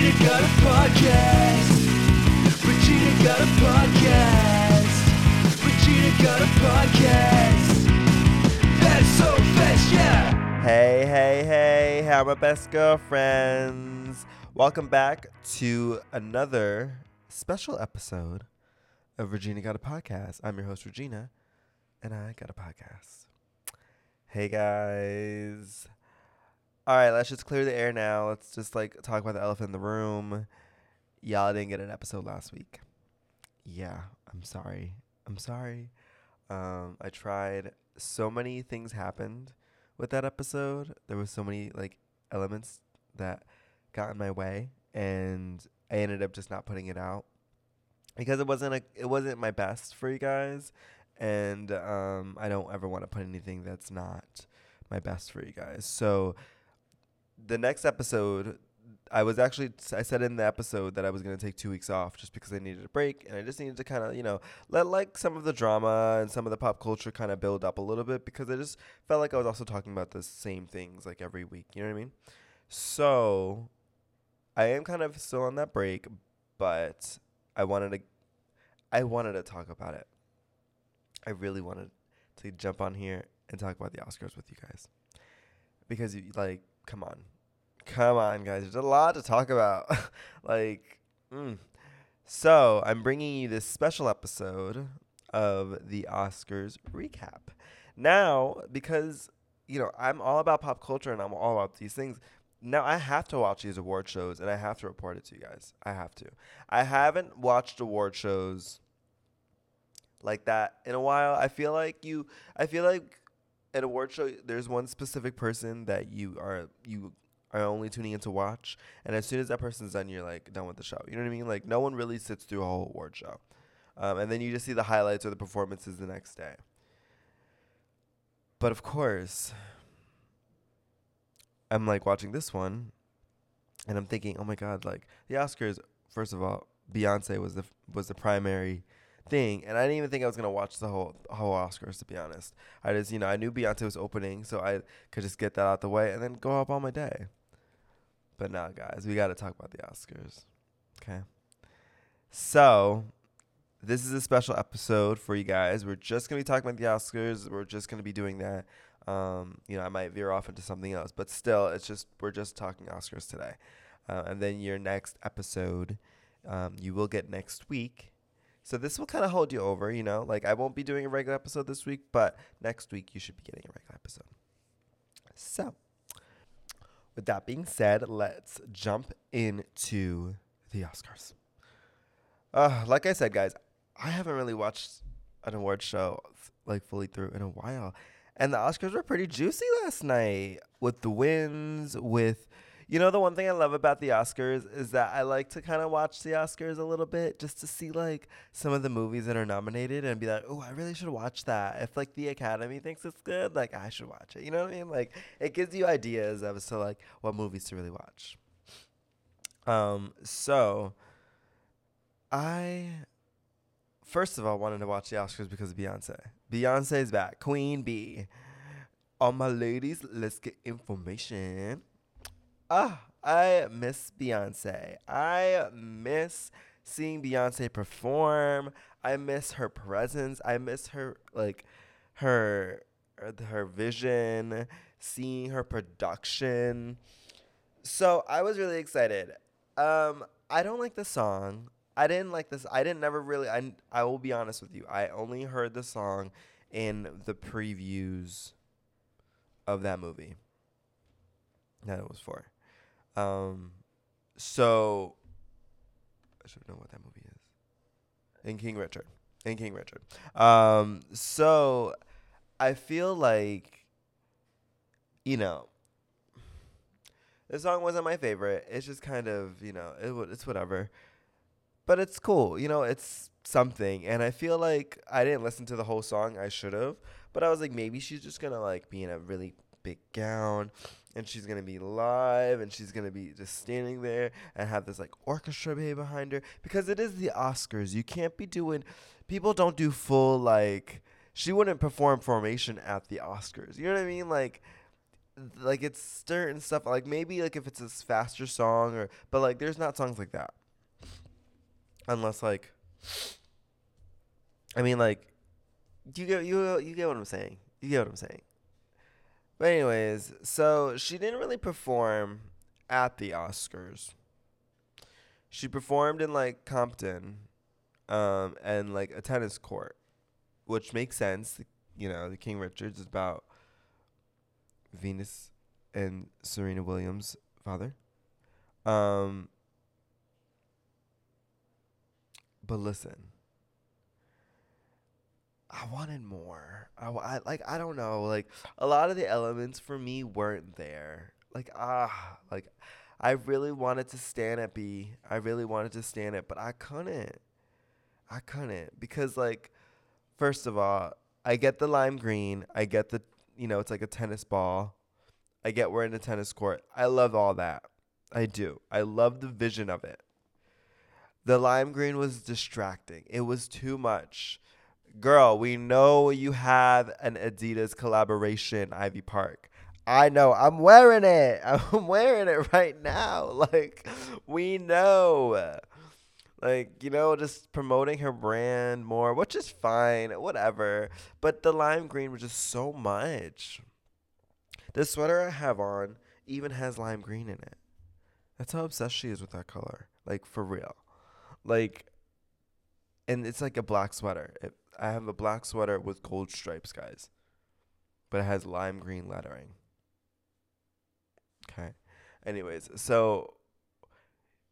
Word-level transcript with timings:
Regina 0.00 0.24
got 0.24 0.42
a 0.42 0.46
podcast. 0.64 1.76
Regina 2.66 3.22
got 3.22 3.38
a 3.38 3.44
podcast. 3.60 4.96
Regina 5.62 6.22
got 6.22 6.40
a 6.40 6.46
podcast. 6.64 7.84
That's 8.80 9.06
so 9.18 9.36
fast, 9.36 9.92
yeah. 9.92 10.62
Hey, 10.62 11.04
hey, 11.04 11.44
hey, 11.44 12.02
how 12.08 12.24
my 12.24 12.32
best 12.32 12.70
girlfriends. 12.70 14.24
Welcome 14.54 14.88
back 14.88 15.26
to 15.56 16.00
another 16.12 16.96
special 17.28 17.78
episode 17.78 18.44
of 19.18 19.32
Regina 19.32 19.60
Got 19.60 19.76
a 19.76 19.80
Podcast. 19.80 20.40
I'm 20.42 20.56
your 20.56 20.64
host, 20.64 20.86
Regina, 20.86 21.28
and 22.02 22.14
I 22.14 22.34
got 22.38 22.48
a 22.48 22.54
podcast. 22.54 23.26
Hey, 24.28 24.48
guys. 24.48 25.86
All 26.90 26.96
right, 26.96 27.12
let's 27.12 27.28
just 27.28 27.46
clear 27.46 27.64
the 27.64 27.72
air 27.72 27.92
now. 27.92 28.30
Let's 28.30 28.50
just 28.52 28.74
like 28.74 29.00
talk 29.00 29.22
about 29.22 29.34
the 29.34 29.40
elephant 29.40 29.68
in 29.68 29.72
the 29.72 29.78
room. 29.78 30.48
Y'all 31.22 31.52
didn't 31.52 31.68
get 31.68 31.78
an 31.78 31.88
episode 31.88 32.26
last 32.26 32.52
week. 32.52 32.80
Yeah, 33.64 34.00
I'm 34.34 34.42
sorry. 34.42 34.94
I'm 35.24 35.38
sorry. 35.38 35.92
Um, 36.50 36.96
I 37.00 37.10
tried. 37.10 37.70
So 37.96 38.28
many 38.28 38.62
things 38.62 38.90
happened 38.90 39.52
with 39.98 40.10
that 40.10 40.24
episode. 40.24 40.94
There 41.06 41.16
was 41.16 41.30
so 41.30 41.44
many 41.44 41.70
like 41.76 41.96
elements 42.32 42.80
that 43.14 43.44
got 43.92 44.10
in 44.10 44.18
my 44.18 44.32
way, 44.32 44.70
and 44.92 45.64
I 45.92 45.98
ended 45.98 46.24
up 46.24 46.32
just 46.32 46.50
not 46.50 46.66
putting 46.66 46.88
it 46.88 46.98
out 46.98 47.24
because 48.16 48.40
it 48.40 48.48
wasn't 48.48 48.74
a 48.74 48.82
it 48.96 49.06
wasn't 49.08 49.38
my 49.38 49.52
best 49.52 49.94
for 49.94 50.10
you 50.10 50.18
guys, 50.18 50.72
and 51.18 51.70
um, 51.70 52.36
I 52.40 52.48
don't 52.48 52.74
ever 52.74 52.88
want 52.88 53.04
to 53.04 53.06
put 53.06 53.22
anything 53.22 53.62
that's 53.62 53.92
not 53.92 54.48
my 54.90 54.98
best 54.98 55.30
for 55.30 55.46
you 55.46 55.52
guys. 55.52 55.86
So 55.86 56.34
the 57.46 57.58
next 57.58 57.84
episode. 57.84 58.58
I 59.12 59.24
was 59.24 59.40
actually 59.40 59.72
I 59.92 60.02
said 60.02 60.22
in 60.22 60.36
the 60.36 60.44
episode 60.44 60.94
that 60.94 61.04
I 61.04 61.10
was 61.10 61.22
gonna 61.22 61.36
take 61.36 61.56
two 61.56 61.70
weeks 61.70 61.90
off 61.90 62.16
just 62.16 62.32
because 62.32 62.52
I 62.52 62.60
needed 62.60 62.84
a 62.84 62.88
break 62.88 63.26
and 63.28 63.36
I 63.36 63.42
just 63.42 63.58
needed 63.58 63.76
to 63.78 63.84
kind 63.84 64.04
of 64.04 64.14
you 64.14 64.22
know 64.22 64.40
let 64.68 64.86
like 64.86 65.18
some 65.18 65.36
of 65.36 65.42
the 65.42 65.52
drama 65.52 66.18
and 66.20 66.30
some 66.30 66.46
of 66.46 66.50
the 66.50 66.56
pop 66.56 66.80
culture 66.80 67.10
kind 67.10 67.32
of 67.32 67.40
build 67.40 67.64
up 67.64 67.78
a 67.78 67.80
little 67.80 68.04
bit 68.04 68.24
because 68.24 68.48
I 68.48 68.54
just 68.54 68.78
felt 69.08 69.20
like 69.20 69.34
I 69.34 69.36
was 69.36 69.46
also 69.46 69.64
talking 69.64 69.90
about 69.90 70.12
the 70.12 70.22
same 70.22 70.66
things 70.66 71.06
like 71.06 71.20
every 71.20 71.44
week. 71.44 71.66
You 71.74 71.82
know 71.82 71.88
what 71.88 71.96
I 71.96 71.98
mean? 71.98 72.12
So 72.68 73.68
I 74.56 74.66
am 74.66 74.84
kind 74.84 75.02
of 75.02 75.18
still 75.18 75.42
on 75.42 75.56
that 75.56 75.72
break, 75.72 76.06
but 76.56 77.18
I 77.56 77.64
wanted 77.64 77.90
to 77.90 78.00
I 78.92 79.04
wanted 79.04 79.32
to 79.32 79.42
talk 79.42 79.68
about 79.70 79.94
it. 79.94 80.06
I 81.26 81.30
really 81.30 81.60
wanted 81.60 81.90
to 82.42 82.50
jump 82.52 82.80
on 82.80 82.94
here 82.94 83.24
and 83.48 83.58
talk 83.58 83.76
about 83.76 83.92
the 83.92 83.98
Oscars 83.98 84.36
with 84.36 84.50
you 84.50 84.56
guys. 84.60 84.88
Because 85.88 86.16
like, 86.36 86.62
come 86.90 87.04
on. 87.04 87.20
Come 87.86 88.16
on, 88.16 88.44
guys. 88.44 88.62
There's 88.62 88.74
a 88.74 88.82
lot 88.82 89.14
to 89.14 89.22
talk 89.22 89.48
about. 89.48 89.84
like, 90.42 90.98
mm. 91.32 91.58
so 92.24 92.82
I'm 92.84 93.02
bringing 93.02 93.36
you 93.36 93.48
this 93.48 93.64
special 93.64 94.08
episode 94.08 94.88
of 95.32 95.78
the 95.88 96.08
Oscars 96.10 96.78
recap. 96.92 97.52
Now, 97.96 98.62
because 98.72 99.30
you 99.68 99.78
know 99.78 99.92
I'm 99.96 100.20
all 100.20 100.40
about 100.40 100.62
pop 100.62 100.84
culture 100.84 101.12
and 101.12 101.22
I'm 101.22 101.32
all 101.32 101.52
about 101.58 101.76
these 101.76 101.92
things. 101.92 102.18
Now 102.60 102.84
I 102.84 102.96
have 102.96 103.28
to 103.28 103.38
watch 103.38 103.62
these 103.62 103.78
award 103.78 104.08
shows 104.08 104.40
and 104.40 104.50
I 104.50 104.56
have 104.56 104.78
to 104.78 104.88
report 104.88 105.16
it 105.16 105.24
to 105.26 105.36
you 105.36 105.42
guys. 105.42 105.74
I 105.84 105.92
have 105.92 106.14
to. 106.16 106.26
I 106.68 106.82
haven't 106.82 107.38
watched 107.38 107.78
award 107.80 108.16
shows 108.16 108.80
like 110.22 110.46
that 110.46 110.74
in 110.84 110.94
a 110.94 111.00
while. 111.00 111.34
I 111.34 111.48
feel 111.48 111.72
like 111.72 112.04
you. 112.04 112.26
I 112.56 112.66
feel 112.66 112.84
like 112.84 113.19
at 113.72 113.84
award 113.84 114.12
show 114.12 114.30
there's 114.44 114.68
one 114.68 114.86
specific 114.86 115.36
person 115.36 115.84
that 115.86 116.12
you 116.12 116.36
are 116.40 116.68
you 116.86 117.12
are 117.52 117.62
only 117.62 117.88
tuning 117.88 118.12
in 118.12 118.20
to 118.20 118.30
watch, 118.30 118.78
and 119.04 119.16
as 119.16 119.26
soon 119.26 119.40
as 119.40 119.48
that 119.48 119.58
person's 119.58 119.92
done, 119.92 120.08
you're 120.08 120.22
like 120.22 120.52
done 120.52 120.66
with 120.66 120.76
the 120.76 120.84
show. 120.84 121.00
You 121.08 121.16
know 121.16 121.22
what 121.22 121.28
I 121.28 121.30
mean? 121.30 121.48
Like 121.48 121.66
no 121.66 121.80
one 121.80 121.94
really 121.94 122.18
sits 122.18 122.44
through 122.44 122.62
a 122.62 122.66
whole 122.66 122.90
award 122.94 123.16
show, 123.16 123.40
um, 123.96 124.18
and 124.18 124.30
then 124.30 124.40
you 124.40 124.52
just 124.52 124.64
see 124.64 124.72
the 124.72 124.84
highlights 124.84 125.26
or 125.26 125.30
the 125.30 125.36
performances 125.36 125.98
the 125.98 126.06
next 126.06 126.34
day. 126.36 126.54
But 128.58 128.72
of 128.72 128.82
course, 128.82 129.54
I'm 131.70 131.86
like 131.86 132.06
watching 132.06 132.32
this 132.32 132.52
one, 132.52 132.92
and 133.88 133.96
I'm 133.96 134.06
thinking, 134.06 134.36
oh 134.38 134.44
my 134.44 134.54
god, 134.54 134.84
like 134.84 135.06
the 135.28 135.36
Oscars. 135.36 135.78
First 136.08 136.32
of 136.32 136.42
all, 136.42 136.66
Beyonce 136.92 137.38
was 137.38 137.54
the 137.54 137.64
was 137.92 138.08
the 138.08 138.14
primary 138.14 138.84
thing, 139.28 139.64
and 139.66 139.76
I 139.76 139.82
didn't 139.82 139.98
even 139.98 140.10
think 140.10 140.24
I 140.24 140.26
was 140.26 140.36
gonna 140.36 140.50
watch 140.50 140.78
the 140.78 140.88
whole 140.88 141.14
whole 141.30 141.54
Oscars. 141.54 141.98
To 141.98 142.04
be 142.04 142.16
honest, 142.16 142.54
I 142.82 142.92
just 142.92 143.12
you 143.12 143.18
know 143.18 143.26
I 143.26 143.36
knew 143.36 143.52
Beyonce 143.52 143.82
was 143.82 143.96
opening, 143.96 144.44
so 144.44 144.60
I 144.60 144.80
could 145.10 145.22
just 145.22 145.38
get 145.38 145.54
that 145.54 145.66
out 145.66 145.80
the 145.80 145.88
way 145.88 146.12
and 146.12 146.22
then 146.22 146.34
go 146.34 146.60
up 146.60 146.70
on 146.70 146.82
my 146.82 146.90
day. 146.90 147.26
But 148.40 148.50
now, 148.50 148.68
guys, 148.68 149.04
we 149.06 149.14
got 149.14 149.26
to 149.28 149.34
talk 149.34 149.54
about 149.58 149.70
the 149.70 149.78
Oscars. 149.78 150.44
Okay. 151.02 151.20
So, 152.30 153.04
this 153.82 154.06
is 154.06 154.14
a 154.14 154.20
special 154.20 154.56
episode 154.56 155.18
for 155.18 155.34
you 155.34 155.44
guys. 155.44 155.84
We're 155.84 155.94
just 155.96 156.30
to 156.30 156.36
be 156.36 156.42
talking 156.42 156.70
about 156.70 156.78
the 156.78 156.86
Oscars. 156.86 157.50
We're 157.50 157.66
just 157.66 157.90
to 157.90 158.02
be 158.02 158.14
doing 158.14 158.38
that. 158.38 158.64
Um, 159.06 159.58
you 159.68 159.76
know, 159.76 159.82
I 159.82 159.90
might 159.90 160.12
veer 160.12 160.30
off 160.30 160.48
into 160.48 160.62
something 160.62 160.94
else, 160.94 161.12
but 161.12 161.28
still, 161.28 161.66
it's 161.68 161.86
just, 161.86 162.06
we're 162.18 162.30
just 162.30 162.56
talking 162.56 162.86
Oscars 162.86 163.28
today. 163.28 163.54
Uh, 164.08 164.22
and 164.26 164.40
then 164.40 164.60
your 164.60 164.78
next 164.78 165.18
episode, 165.22 165.98
um, 166.48 166.72
you 166.80 166.94
will 166.94 167.08
get 167.08 167.28
next 167.28 167.68
week. 167.68 168.09
So 168.70 168.78
this 168.78 169.00
will 169.00 169.06
kind 169.06 169.24
of 169.24 169.32
hold 169.32 169.52
you 169.52 169.58
over, 169.58 169.90
you 169.90 170.04
know, 170.04 170.22
like 170.22 170.44
I 170.44 170.54
won't 170.54 170.76
be 170.76 170.84
doing 170.84 171.04
a 171.04 171.08
regular 171.08 171.34
episode 171.34 171.66
this 171.66 171.84
week, 171.84 172.02
but 172.12 172.38
next 172.62 172.92
week 172.92 173.08
you 173.14 173.18
should 173.18 173.36
be 173.36 173.42
getting 173.42 173.64
a 173.68 173.72
regular 173.74 173.96
episode. 173.96 174.28
So, 175.34 175.74
with 177.16 177.26
that 177.26 177.46
being 177.46 177.64
said, 177.64 178.08
let's 178.08 178.60
jump 178.70 179.12
into 179.32 180.34
the 180.70 180.82
Oscars. 180.82 181.32
Uh, 182.54 182.84
like 182.86 183.06
I 183.06 183.12
said, 183.12 183.32
guys, 183.32 183.56
I 183.96 184.10
haven't 184.10 184.36
really 184.36 184.54
watched 184.54 185.02
an 185.42 185.54
award 185.54 185.82
show 185.82 186.20
like 186.64 186.84
fully 186.84 187.08
through 187.08 187.32
in 187.34 187.42
a 187.42 187.48
while. 187.48 187.92
And 188.36 188.54
the 188.54 188.58
Oscars 188.58 188.92
were 188.92 189.02
pretty 189.02 189.26
juicy 189.26 189.66
last 189.82 190.04
night 190.04 190.60
with 190.78 191.00
the 191.00 191.10
wins, 191.10 191.96
with 191.98 192.46
you 192.90 192.98
know 192.98 193.12
the 193.12 193.20
one 193.20 193.36
thing 193.36 193.48
I 193.48 193.52
love 193.52 193.72
about 193.72 194.00
the 194.00 194.08
Oscars 194.08 194.66
is 194.76 194.90
that 194.90 195.14
I 195.14 195.22
like 195.22 195.48
to 195.50 195.62
kind 195.62 195.80
of 195.80 195.92
watch 195.92 196.24
the 196.24 196.30
Oscars 196.30 196.76
a 196.76 196.82
little 196.82 197.06
bit 197.06 197.38
just 197.38 197.60
to 197.60 197.68
see 197.68 197.92
like 197.92 198.28
some 198.50 198.72
of 198.72 198.82
the 198.82 198.88
movies 198.88 199.26
that 199.26 199.36
are 199.36 199.46
nominated 199.46 200.04
and 200.04 200.18
be 200.20 200.26
like, 200.26 200.42
"Oh, 200.48 200.60
I 200.60 200.70
really 200.70 200.94
should 200.94 201.08
watch 201.08 201.44
that." 201.44 201.80
If 201.82 201.96
like 201.96 202.16
the 202.16 202.26
Academy 202.28 202.80
thinks 202.80 203.04
it's 203.04 203.20
good, 203.22 203.54
like 203.54 203.74
I 203.74 203.90
should 203.90 204.08
watch 204.08 204.34
it. 204.34 204.42
You 204.42 204.50
know 204.50 204.64
what 204.64 204.72
I 204.72 204.76
mean? 204.76 204.90
Like 204.90 205.16
it 205.38 205.54
gives 205.54 205.72
you 205.72 205.86
ideas 205.86 206.42
as 206.42 206.66
to 206.66 206.78
like 206.78 206.98
what 207.20 207.36
movies 207.36 207.62
to 207.66 207.76
really 207.76 207.92
watch. 207.92 208.36
Um 209.68 210.12
so 210.24 210.94
I 212.32 212.88
first 214.04 214.36
of 214.36 214.44
all 214.44 214.58
wanted 214.58 214.78
to 214.78 214.88
watch 214.88 215.10
the 215.10 215.16
Oscars 215.16 215.48
because 215.48 215.70
of 215.70 215.76
Beyonce. 215.76 216.18
Beyonce's 216.52 217.12
back. 217.12 217.38
Queen 217.38 217.82
Bee. 217.82 218.26
All 219.20 219.30
my 219.30 219.48
ladies, 219.48 220.02
let's 220.12 220.40
get 220.40 220.56
information. 220.64 221.82
Ah, 222.72 223.02
I 223.24 223.66
miss 223.68 224.12
Beyonce. 224.16 224.94
I 225.08 225.66
miss 225.74 226.52
seeing 226.84 227.20
Beyonce 227.20 227.72
perform. 227.72 228.70
I 229.02 229.16
miss 229.16 229.52
her 229.52 229.68
presence. 229.68 230.40
I 230.44 230.58
miss 230.58 230.88
her 230.88 231.16
like 231.34 231.64
her 232.14 232.82
her 233.48 233.64
vision, 233.64 234.68
seeing 235.00 235.50
her 235.50 235.64
production. 235.64 236.98
So 237.82 238.22
I 238.28 238.42
was 238.42 238.56
really 238.56 238.78
excited. 238.78 239.32
Um, 239.76 240.24
I 240.48 240.62
don't 240.62 240.78
like 240.78 240.94
the 240.94 241.04
song. 241.04 241.70
I 241.96 242.06
didn't 242.06 242.30
like 242.30 242.50
this. 242.50 242.66
I 242.70 242.84
didn't 242.84 243.00
never 243.00 243.20
really. 243.20 243.48
I 243.48 243.74
I 243.90 244.04
will 244.04 244.18
be 244.18 244.32
honest 244.32 244.62
with 244.62 244.76
you. 244.76 244.86
I 244.88 245.08
only 245.08 245.42
heard 245.42 245.74
the 245.74 245.82
song 245.82 246.30
in 246.70 247.22
the 247.24 247.34
previews 247.34 248.52
of 249.66 249.82
that 249.82 249.98
movie 249.98 250.36
that 251.84 251.98
it 251.98 252.08
was 252.08 252.20
for. 252.20 252.46
Um, 253.16 253.72
so 254.36 255.14
I 256.44 256.48
should 256.48 256.66
know 256.68 256.74
what 256.74 256.90
that 256.90 257.00
movie 257.04 257.22
is. 257.26 257.38
In 258.44 258.56
King 258.56 258.76
Richard. 258.76 259.04
In 259.44 259.56
King 259.56 259.74
Richard. 259.74 260.00
Um, 260.34 261.00
so 261.12 261.94
I 262.58 262.74
feel 262.74 263.14
like, 263.14 263.86
you 265.24 265.36
know, 265.36 265.68
the 267.48 267.58
song 267.58 267.82
wasn't 267.82 268.04
my 268.04 268.16
favorite. 268.16 268.66
It's 268.70 268.86
just 268.86 269.02
kind 269.02 269.26
of, 269.28 269.62
you 269.62 269.72
know, 269.72 269.92
it, 270.00 270.30
it's 270.30 270.46
whatever. 270.46 270.90
But 271.86 271.98
it's 271.98 272.18
cool. 272.18 272.58
You 272.58 272.68
know, 272.68 272.82
it's 272.82 273.30
something. 273.44 274.06
And 274.06 274.22
I 274.22 274.30
feel 274.30 274.58
like 274.58 274.98
I 275.10 275.24
didn't 275.24 275.42
listen 275.42 275.66
to 275.66 275.76
the 275.76 275.84
whole 275.84 276.02
song. 276.02 276.38
I 276.38 276.48
should 276.48 276.72
have. 276.72 276.96
But 277.32 277.42
I 277.42 277.50
was 277.50 277.60
like, 277.60 277.72
maybe 277.72 277.98
she's 277.98 278.20
just 278.20 278.40
going 278.40 278.52
to, 278.52 278.60
like, 278.60 278.88
be 278.90 279.02
in 279.02 279.10
a 279.10 279.18
really 279.18 279.54
big 279.82 279.98
gown 280.12 280.70
and 281.14 281.26
she's 281.26 281.46
gonna 281.46 281.62
be 281.62 281.78
live 281.78 282.60
and 282.60 282.72
she's 282.72 282.92
gonna 282.92 283.10
be 283.10 283.32
just 283.36 283.58
standing 283.58 284.02
there 284.02 284.30
and 284.54 284.68
have 284.68 284.86
this 284.86 284.98
like 284.98 285.10
orchestra 285.24 285.74
behind 285.74 286.32
her 286.32 286.42
because 286.62 286.88
it 286.88 287.00
is 287.00 287.16
the 287.16 287.32
Oscars. 287.36 287.94
You 287.94 288.02
can't 288.02 288.36
be 288.36 288.46
doing 288.46 288.84
people 289.28 289.52
don't 289.52 289.76
do 289.76 289.90
full 289.90 290.38
like 290.38 291.02
she 291.32 291.52
wouldn't 291.52 291.80
perform 291.80 292.20
formation 292.20 292.78
at 292.78 293.08
the 293.08 293.20
Oscars. 293.22 293.78
You 293.78 293.86
know 293.86 293.94
what 293.94 294.02
I 294.02 294.06
mean? 294.06 294.28
Like 294.28 294.62
like 295.60 295.82
it's 295.82 296.22
certain 296.26 296.60
stuff 296.60 296.86
like 296.86 297.06
maybe 297.06 297.42
like 297.42 297.56
if 297.56 297.66
it's 297.66 297.80
a 297.80 297.88
faster 297.88 298.46
song 298.46 298.94
or 298.94 299.08
but 299.30 299.40
like 299.40 299.58
there's 299.58 299.78
not 299.78 299.96
songs 299.96 300.18
like 300.18 300.32
that 300.32 300.52
unless 302.08 302.42
like 302.42 302.72
I 304.76 304.82
mean 304.82 304.98
like 304.98 305.26
you 306.14 306.26
get 306.26 306.44
you 306.44 306.78
you 306.78 306.94
get 306.94 307.08
what 307.08 307.16
I'm 307.16 307.24
saying 307.24 307.56
you 307.80 307.88
get 307.88 308.00
what 308.00 308.08
I'm 308.08 308.16
saying 308.16 308.42
but 309.60 309.68
anyways 309.68 310.32
so 310.42 310.96
she 310.96 311.16
didn't 311.16 311.38
really 311.38 311.56
perform 311.56 312.40
at 312.88 313.18
the 313.18 313.30
Oscars 313.30 314.14
she 315.48 315.68
performed 315.68 316.20
in 316.20 316.32
like 316.32 316.64
Compton 316.64 317.36
um 318.08 318.56
and 318.64 318.92
like 318.92 319.12
a 319.14 319.22
tennis 319.22 319.56
court 319.56 319.96
which 320.64 320.92
makes 320.92 321.16
sense 321.16 321.60
you 321.96 322.08
know 322.08 322.28
the 322.28 322.36
King 322.36 322.58
Richards 322.58 322.98
is 322.98 323.06
about 323.06 323.44
Venus 324.92 325.50
and 325.94 326.28
Serena 326.42 326.82
Williams' 326.82 327.36
father. 327.64 327.94
Um, 328.86 329.48
but 332.66 332.78
listen, 332.78 333.16
I 335.70 335.86
wanted 335.92 336.22
more. 336.22 336.88
I, 336.98 337.08
I 337.08 337.40
like 337.46 337.62
I 337.66 337.78
don't 337.78 337.96
know. 337.96 338.24
Like 338.24 338.48
a 338.78 338.86
lot 338.86 339.10
of 339.10 339.16
the 339.16 339.28
elements 339.28 339.78
for 339.78 339.98
me 339.98 340.24
weren't 340.24 340.76
there. 340.76 341.32
Like 341.54 341.70
ah, 341.76 342.38
like 342.50 342.66
I 343.20 343.32
really 343.32 343.72
wanted 343.72 344.08
to 344.08 344.18
stand 344.18 344.60
at 344.60 344.74
B. 344.74 345.14
I 345.28 345.36
really 345.36 345.64
wanted 345.64 345.92
to 345.92 346.02
stand 346.02 346.34
it, 346.34 346.48
but 346.48 346.58
I 346.58 346.72
couldn't. 346.72 347.40
I 348.30 348.40
couldn't 348.40 348.98
because 348.98 349.36
like 349.36 349.70
first 350.36 350.66
of 350.66 350.76
all, 350.76 351.12
I 351.44 351.56
get 351.56 351.78
the 351.78 351.88
lime 351.88 352.16
green. 352.16 352.66
I 352.74 352.84
get 352.84 353.10
the 353.10 353.22
you 353.56 353.68
know, 353.68 353.78
it's 353.78 353.90
like 353.90 354.02
a 354.02 354.06
tennis 354.06 354.44
ball. 354.44 354.96
I 355.64 355.70
get 355.70 355.90
we're 355.90 356.04
in 356.04 356.14
a 356.14 356.18
tennis 356.18 356.52
court. 356.52 356.82
I 356.96 357.06
love 357.06 357.34
all 357.34 357.54
that. 357.54 357.84
I 358.32 358.46
do. 358.46 358.80
I 358.90 359.02
love 359.02 359.40
the 359.40 359.48
vision 359.48 359.90
of 359.90 360.04
it. 360.04 360.20
The 361.44 361.58
lime 361.58 361.92
green 361.92 362.16
was 362.16 362.40
distracting. 362.40 363.24
It 363.28 363.40
was 363.42 363.66
too 363.68 363.98
much. 363.98 364.60
Girl, 365.18 365.58
we 365.58 365.76
know 365.76 366.30
you 366.30 366.52
have 366.52 367.10
an 367.20 367.34
Adidas 367.34 367.96
collaboration, 367.96 368.92
Ivy 368.92 369.20
Park. 369.20 369.68
I 370.06 370.28
know. 370.28 370.52
I'm 370.52 370.78
wearing 370.78 371.24
it. 371.24 371.60
I'm 371.64 372.06
wearing 372.06 372.48
it 372.48 372.72
right 372.72 373.00
now. 373.00 373.50
Like, 373.72 374.06
we 374.46 374.78
know. 374.78 375.78
Like, 376.62 377.02
you 377.02 377.10
know, 377.10 377.36
just 377.36 377.72
promoting 377.72 378.18
her 378.18 378.32
brand 378.32 379.06
more, 379.06 379.34
which 379.34 379.54
is 379.54 379.68
fine, 379.68 380.30
whatever. 380.30 381.10
But 381.40 381.62
the 381.62 381.72
lime 381.72 382.06
green 382.06 382.32
was 382.32 382.42
just 382.42 382.70
so 382.70 382.92
much. 382.92 383.80
The 384.92 385.04
sweater 385.04 385.40
I 385.42 385.50
have 385.50 385.80
on 385.80 386.16
even 386.46 386.72
has 386.72 386.98
lime 386.98 387.20
green 387.20 387.48
in 387.48 387.54
it. 387.54 387.76
That's 388.58 388.72
how 388.72 388.84
obsessed 388.84 389.14
she 389.14 389.28
is 389.28 389.40
with 389.40 389.50
that 389.50 389.66
color. 389.66 390.08
Like, 390.26 390.44
for 390.44 390.64
real. 390.64 390.96
Like, 391.64 392.06
and 393.28 393.46
it's 393.46 393.60
like 393.60 393.76
a 393.76 393.82
black 393.82 394.12
sweater. 394.12 394.54
It, 394.62 394.72
I 395.00 395.10
have 395.10 395.26
a 395.26 395.32
black 395.32 395.64
sweater 395.64 395.98
with 395.98 396.22
gold 396.22 396.50
stripes, 396.50 396.92
guys. 396.92 397.30
But 398.30 398.42
it 398.42 398.44
has 398.44 398.66
lime 398.66 399.00
green 399.00 399.26
lettering. 399.26 399.70
Okay. 401.72 401.94
Anyways, 402.46 402.90
so 402.96 403.54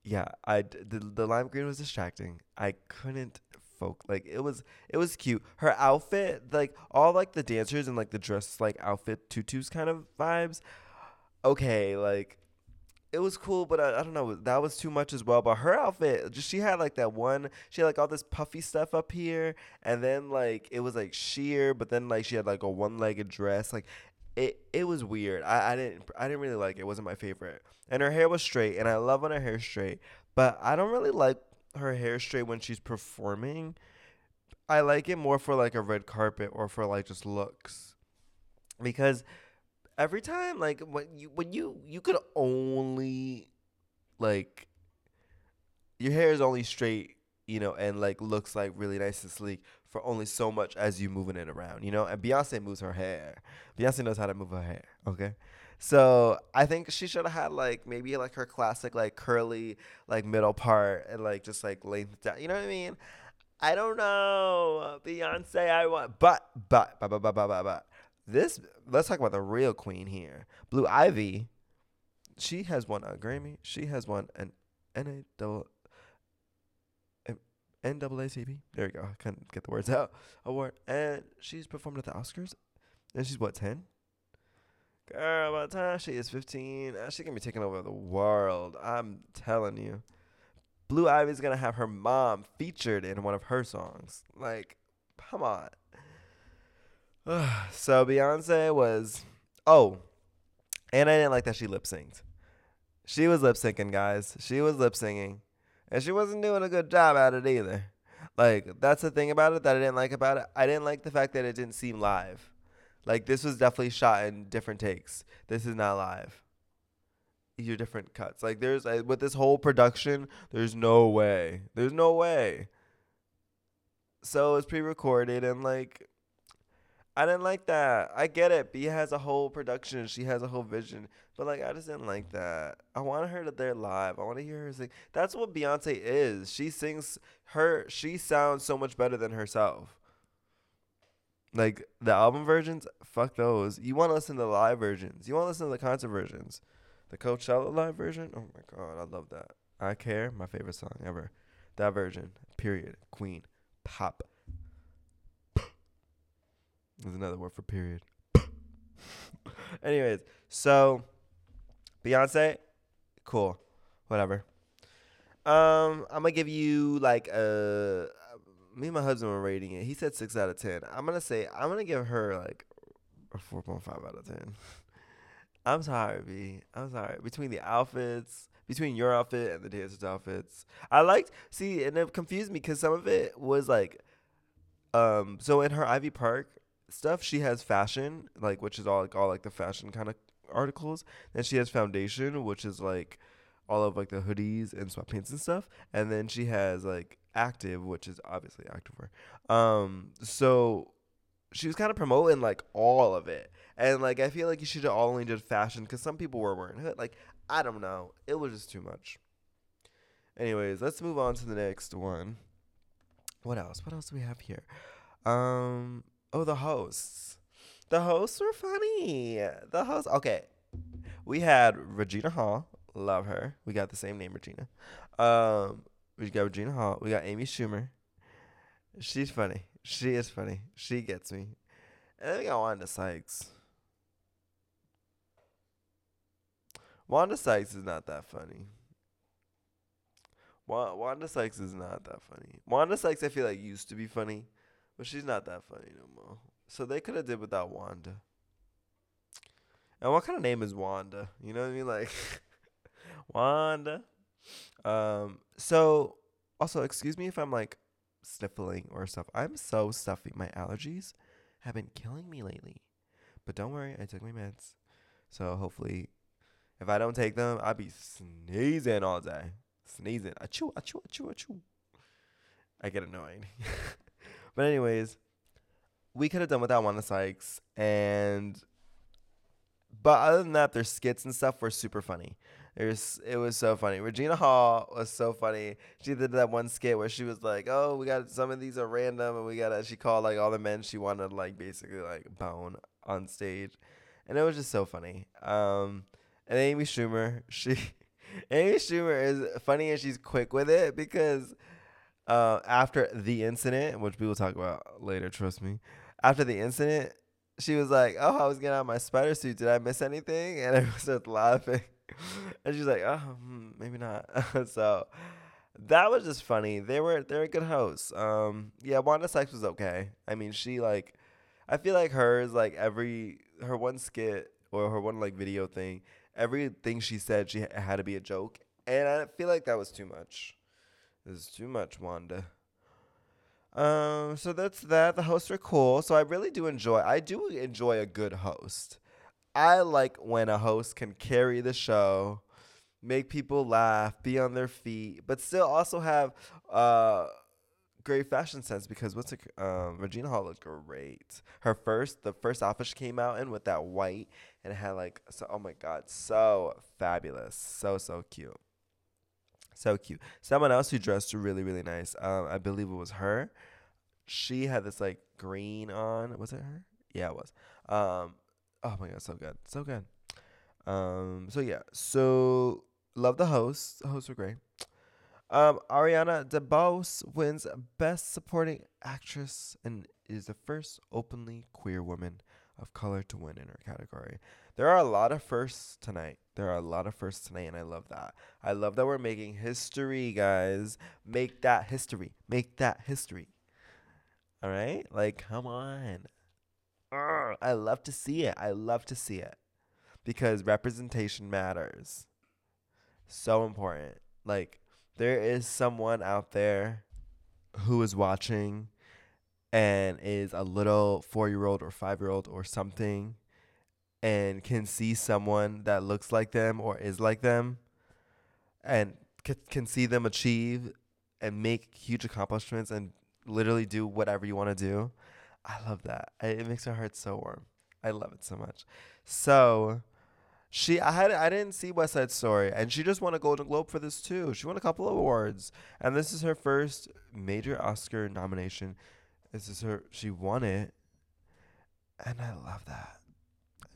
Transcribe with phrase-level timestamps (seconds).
[0.04, 2.40] yeah, I the, the lime green was distracting.
[2.56, 3.40] I couldn't
[3.78, 5.42] folk like it was it was cute.
[5.56, 9.88] Her outfit, like all like the dancers and like the dress like outfit tutus kind
[9.88, 10.60] of vibes.
[11.44, 12.38] Okay, like
[13.12, 14.34] it was cool, but I, I don't know.
[14.34, 15.40] That was too much as well.
[15.40, 17.50] But her outfit, just she had like that one.
[17.70, 21.14] She had like all this puffy stuff up here, and then like it was like
[21.14, 23.72] sheer, but then like she had like a one-legged dress.
[23.72, 23.87] Like
[24.37, 25.43] it, it was weird.
[25.43, 26.81] I, I didn't, I didn't really like it.
[26.81, 26.87] it.
[26.87, 27.62] Wasn't my favorite.
[27.88, 30.00] And her hair was straight, and I love when her hair's straight.
[30.34, 31.38] But I don't really like
[31.76, 33.76] her hair straight when she's performing.
[34.69, 37.94] I like it more for like a red carpet or for like just looks,
[38.82, 39.25] because
[39.98, 43.48] every time like when you when you you could only
[44.20, 44.68] like
[45.98, 47.16] your hair is only straight
[47.46, 49.60] you know and like looks like really nice and sleek
[49.90, 52.04] for only so much as you moving it around you know?
[52.04, 53.42] And beyonce moves her hair.
[53.78, 55.34] Beyonce knows how to move her hair okay?
[55.80, 60.24] So i think she should have had like maybe like her classic like curly like
[60.24, 62.96] middle part and like just like length down you know what i mean?
[63.60, 65.00] I don't know.
[65.04, 67.86] Beyonce i want but but but but but but but, but
[68.28, 70.46] this let's talk about the real queen here.
[70.70, 71.48] Blue Ivy,
[72.36, 73.56] she has won a Grammy.
[73.62, 74.52] She has won an
[74.94, 75.22] NA
[77.84, 78.58] NAACP.
[78.75, 79.08] There we go.
[79.10, 80.12] I couldn't get the words out.
[80.44, 82.54] Award, and she's performed at the Oscars,
[83.14, 83.84] and she's what ten.
[85.12, 88.76] Girl, by the time she is fifteen, uh, she can be taking over the world.
[88.82, 90.02] I'm telling you.
[90.88, 94.24] Blue Ivy's gonna have her mom featured in one of her songs.
[94.34, 94.76] Like,
[95.19, 95.69] come on.
[97.70, 99.22] so Beyonce was
[99.67, 99.98] oh,
[100.93, 102.22] and I didn't like that she lip synced.
[103.05, 104.34] She was lip syncing, guys.
[104.41, 105.41] She was lip syncing,
[105.91, 107.84] and she wasn't doing a good job at it either.
[108.38, 110.44] Like that's the thing about it that I didn't like about it.
[110.56, 112.50] I didn't like the fact that it didn't seem live.
[113.05, 115.22] Like this was definitely shot in different takes.
[115.48, 116.41] This is not live.
[117.60, 118.43] Are different cuts.
[118.43, 121.62] Like there's with this whole production, there's no way.
[121.74, 122.69] There's no way.
[124.22, 126.08] So it's pre-recorded and like
[127.19, 128.13] I didn't like that.
[128.15, 128.72] I get it.
[128.72, 130.06] B has a whole production.
[130.06, 131.08] She has a whole vision.
[131.37, 132.77] But like I just didn't like that.
[132.94, 134.20] I wanted her to there live.
[134.20, 134.91] I want to hear her sing.
[135.13, 136.53] That's what Beyonce is.
[136.53, 139.98] She sings her she sounds so much better than herself.
[141.53, 143.81] Like the album versions, fuck those.
[143.81, 145.27] You want to listen to the live versions.
[145.27, 146.60] You want to listen to the concert versions.
[147.08, 148.31] The Coachella live version?
[148.37, 149.51] Oh my god, I love that.
[149.81, 151.32] I care, my favorite song ever.
[151.79, 152.31] That version.
[152.56, 152.94] Period.
[153.10, 153.43] Queen.
[153.82, 154.22] Pop.
[156.98, 158.00] There's another word for period.
[159.82, 161.05] Anyways, so
[162.05, 162.56] Beyonce,
[163.24, 163.58] cool,
[164.08, 164.44] whatever.
[165.46, 168.08] Um, I'm gonna give you like a.
[168.76, 169.84] Me and my husband were rating it.
[169.84, 170.81] He said six out of ten.
[170.93, 172.67] I'm gonna say I'm gonna give her like
[173.32, 174.55] a four point five out of ten.
[175.67, 176.60] I'm sorry, B.
[176.74, 177.19] I'm sorry.
[177.22, 181.31] Between the outfits, between your outfit and the dancers' outfits, I liked.
[181.50, 184.00] See, and it confused me because some of it was like,
[184.94, 185.38] um.
[185.40, 186.57] So in her Ivy Park
[186.88, 190.14] stuff, she has fashion, like which is all like all like the fashion kind of
[190.52, 191.04] articles.
[191.32, 193.18] Then she has foundation, which is like
[193.68, 195.68] all of like the hoodies and sweatpants and stuff.
[195.92, 199.54] And then she has like active, which is obviously activewear.
[199.54, 200.92] Um, so
[201.52, 203.52] she was kind of promoting like all of it.
[203.76, 206.54] And like I feel like you should have only did fashion because some people were
[206.54, 206.98] wearing hood.
[206.98, 207.16] Like
[207.48, 209.18] I don't know, it was just too much.
[210.38, 212.36] Anyways, let's move on to the next one.
[213.42, 213.84] What else?
[213.84, 214.62] What else do we have here?
[215.26, 217.39] Um, oh, the hosts.
[217.89, 219.41] The hosts were funny.
[219.70, 220.08] The hosts.
[220.08, 220.43] Okay,
[221.25, 222.69] we had Regina Hall.
[222.94, 223.56] Love her.
[223.65, 224.69] We got the same name, Regina.
[225.19, 225.82] Um,
[226.19, 226.99] we got Regina Hall.
[227.01, 227.89] We got Amy Schumer.
[228.99, 229.63] She's funny.
[229.82, 230.63] She is funny.
[230.75, 231.56] She gets me.
[232.19, 233.51] And then we got Wanda Sykes.
[237.06, 238.67] Wanda Sykes is not that funny.
[240.67, 242.61] Wa- Wanda Sykes is not that funny.
[242.67, 244.44] Wanda Sykes, I feel like used to be funny,
[244.98, 246.38] but she's not that funny no more.
[246.67, 248.17] So they could have did without Wanda.
[250.00, 251.31] And what kind of name is Wanda?
[251.43, 251.86] You know what I mean?
[251.86, 252.10] Like
[253.32, 254.02] Wanda.
[254.84, 255.38] Um.
[255.56, 256.17] So
[256.60, 257.78] also, excuse me if I'm like
[258.22, 259.31] sniffling or stuff.
[259.34, 260.32] I'm so stuffy.
[260.34, 261.14] My allergies
[261.60, 262.82] have been killing me lately.
[263.46, 264.74] But don't worry, I took my meds.
[265.31, 266.10] So hopefully,
[266.81, 269.52] if I don't take them, I'll be sneezing all day.
[269.84, 270.34] Sneezing.
[270.40, 271.60] Achoo, achoo, achoo, achoo.
[272.81, 273.46] I get annoyed.
[274.58, 275.17] but anyways,
[276.15, 278.60] we could have done without Wanda Sykes and
[280.03, 282.36] but other than that, their skits and stuff were super funny.
[282.74, 284.00] It was it was so funny.
[284.00, 285.77] Regina Hall was so funny.
[286.03, 288.77] She did that one skit where she was like, "Oh, we got some of these
[288.79, 291.56] are random, and we got." to She called like all the men she wanted like
[291.56, 292.74] basically like bone
[293.05, 293.79] on stage,
[294.27, 295.29] and it was just so funny.
[295.41, 296.03] Um,
[296.48, 297.77] and Amy Schumer, she
[298.50, 301.55] Amy Schumer is funny and she's quick with it because
[302.29, 305.81] uh, after the incident, which we will talk about later, trust me.
[306.23, 307.13] After the incident,
[307.58, 309.56] she was like, "Oh, I was getting out my spider suit.
[309.56, 311.81] Did I miss anything?" And everyone started laughing,
[312.65, 314.27] and she's like, "Oh, hmm, maybe not."
[314.69, 315.06] so
[315.87, 316.81] that was just funny.
[316.81, 318.13] They were they were good hosts.
[318.15, 320.11] Um, yeah, Wanda Sykes was okay.
[320.27, 321.15] I mean, she like,
[321.69, 326.03] I feel like hers like every her one skit or her one like video thing,
[326.37, 329.91] everything she said she had to be a joke, and I feel like that was
[329.91, 330.57] too much.
[331.25, 332.46] This is too much, Wanda.
[333.75, 335.17] Um, so that's that.
[335.17, 336.03] The hosts are cool.
[336.03, 337.01] So I really do enjoy.
[337.01, 338.98] I do enjoy a good host.
[339.55, 342.43] I like when a host can carry the show,
[343.03, 346.32] make people laugh, be on their feet, but still also have
[346.72, 347.27] uh
[348.05, 351.43] great fashion sense because what's it um Regina Hall looked great.
[351.60, 354.29] Her first the first outfit she came out in with that white
[354.65, 357.56] and it had like so oh my god, so fabulous.
[357.56, 358.56] So so cute.
[359.79, 360.20] So cute.
[360.41, 362.17] Someone else who dressed really, really nice.
[362.20, 363.53] Um, I believe it was her.
[364.27, 366.37] She had this like green on.
[366.37, 366.82] Was it her?
[367.15, 367.53] Yeah, it was.
[367.89, 368.35] Um,
[368.82, 370.05] oh my god, so good, so good.
[370.85, 372.82] Um, so yeah, so
[373.15, 374.01] love the hosts.
[374.03, 374.56] The hosts were great.
[375.49, 377.65] Um, Ariana DeBose wins
[377.99, 382.41] Best Supporting Actress and is the first openly queer woman
[382.81, 384.39] of color to win in her category.
[384.75, 386.39] There are a lot of firsts tonight.
[386.58, 388.34] There are a lot of firsts tonight, and I love that.
[388.65, 390.98] I love that we're making history, guys.
[391.24, 392.32] Make that history.
[392.48, 393.46] Make that history.
[394.60, 395.06] All right?
[395.12, 396.27] Like, come on.
[397.15, 398.55] Urgh, I love to see it.
[398.56, 399.55] I love to see it
[400.24, 402.27] because representation matters.
[403.29, 404.17] So important.
[404.44, 404.81] Like,
[405.17, 407.05] there is someone out there
[407.82, 408.88] who is watching
[409.72, 413.36] and is a little four year old or five year old or something
[414.22, 417.79] and can see someone that looks like them or is like them
[418.82, 419.15] and
[419.46, 420.93] c- can see them achieve
[421.41, 423.13] and make huge accomplishments and
[423.46, 425.10] literally do whatever you want to do.
[425.65, 426.32] I love that.
[426.41, 427.67] I, it makes my heart so warm.
[428.03, 428.84] I love it so much.
[429.25, 430.03] So
[430.70, 433.69] she I had I didn't see West Side Story and she just won a Golden
[433.69, 434.53] Globe for this too.
[434.55, 438.96] She won a couple of awards and this is her first major Oscar nomination.
[439.53, 440.93] This is her she won it.
[442.25, 443.18] And I love that.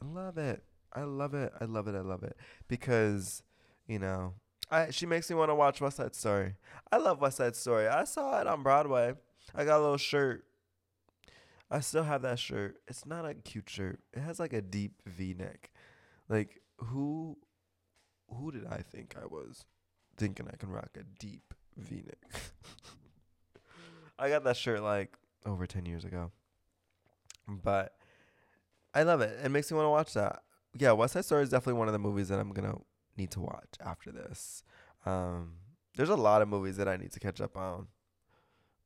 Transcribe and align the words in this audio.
I 0.03 0.05
love 0.05 0.39
it. 0.39 0.63
I 0.93 1.03
love 1.03 1.35
it. 1.35 1.53
I 1.61 1.65
love 1.65 1.89
it. 1.89 1.95
I 1.95 2.01
love 2.01 2.23
it 2.23 2.37
because 2.69 3.43
you 3.87 3.99
know, 3.99 4.35
I 4.71 4.91
she 4.91 5.07
makes 5.07 5.31
me 5.31 5.37
want 5.37 5.51
to 5.51 5.55
watch 5.55 5.81
West 5.81 5.99
Side 5.99 6.15
Story. 6.15 6.55
I 6.91 6.97
love 6.97 7.21
West 7.21 7.37
Side 7.37 7.57
Story. 7.57 7.89
I 7.89 8.05
saw 8.05 8.41
it 8.41 8.47
on 8.47 8.63
Broadway. 8.63 9.15
I 9.55 9.65
got 9.65 9.79
a 9.79 9.83
little 9.83 9.97
shirt. 9.97 10.45
I 11.71 11.81
still 11.81 12.03
have 12.03 12.23
that 12.23 12.39
shirt. 12.39 12.77
It's 12.89 13.07
not 13.07 13.25
a 13.25 13.35
cute 13.35 13.71
shirt. 13.71 14.01
It 14.13 14.21
has 14.21 14.39
like 14.41 14.53
a 14.53 14.61
deep 14.61 15.03
V 15.07 15.35
neck. 15.39 15.71
Like 16.29 16.61
who 16.79 17.39
who 18.29 18.51
did 18.51 18.67
I 18.67 18.79
think 18.79 19.15
I 19.21 19.27
was 19.27 19.65
thinking 20.17 20.49
I 20.53 20.57
can 20.57 20.71
rock 20.71 20.91
a 20.99 21.05
deep 21.19 21.55
V 21.77 22.03
neck? 22.07 22.43
I 24.19 24.29
got 24.29 24.45
that 24.45 24.57
shirt 24.57 24.83
like 24.83 25.17
over 25.47 25.67
10 25.67 25.87
years 25.87 26.05
ago. 26.05 26.31
But 27.49 27.95
I 28.95 29.03
love 29.03 29.21
it. 29.21 29.39
It 29.43 29.51
makes 29.51 29.71
me 29.71 29.77
want 29.77 29.87
to 29.87 29.91
watch 29.91 30.15
that. 30.15 30.43
Yeah, 30.79 30.93
West 30.93 31.15
Side 31.15 31.25
Story 31.25 31.43
is 31.43 31.51
definitely 31.51 31.79
one 31.79 31.89
of 31.89 31.93
the 31.93 31.99
movies 31.99 32.29
that 32.29 32.39
I'm 32.39 32.53
to 32.53 32.81
need 33.17 33.31
to 33.33 33.41
watch 33.41 33.75
after 33.85 34.11
this. 34.11 34.63
Um, 35.05 35.55
there's 35.97 36.09
a 36.09 36.15
lot 36.17 36.43
of 36.43 36.49
movies 36.49 36.77
that 36.79 36.89
I 36.89 36.97
need 36.97 37.13
to 37.13 37.21
catch 37.21 37.41
up 37.41 37.57
on. 37.57 37.89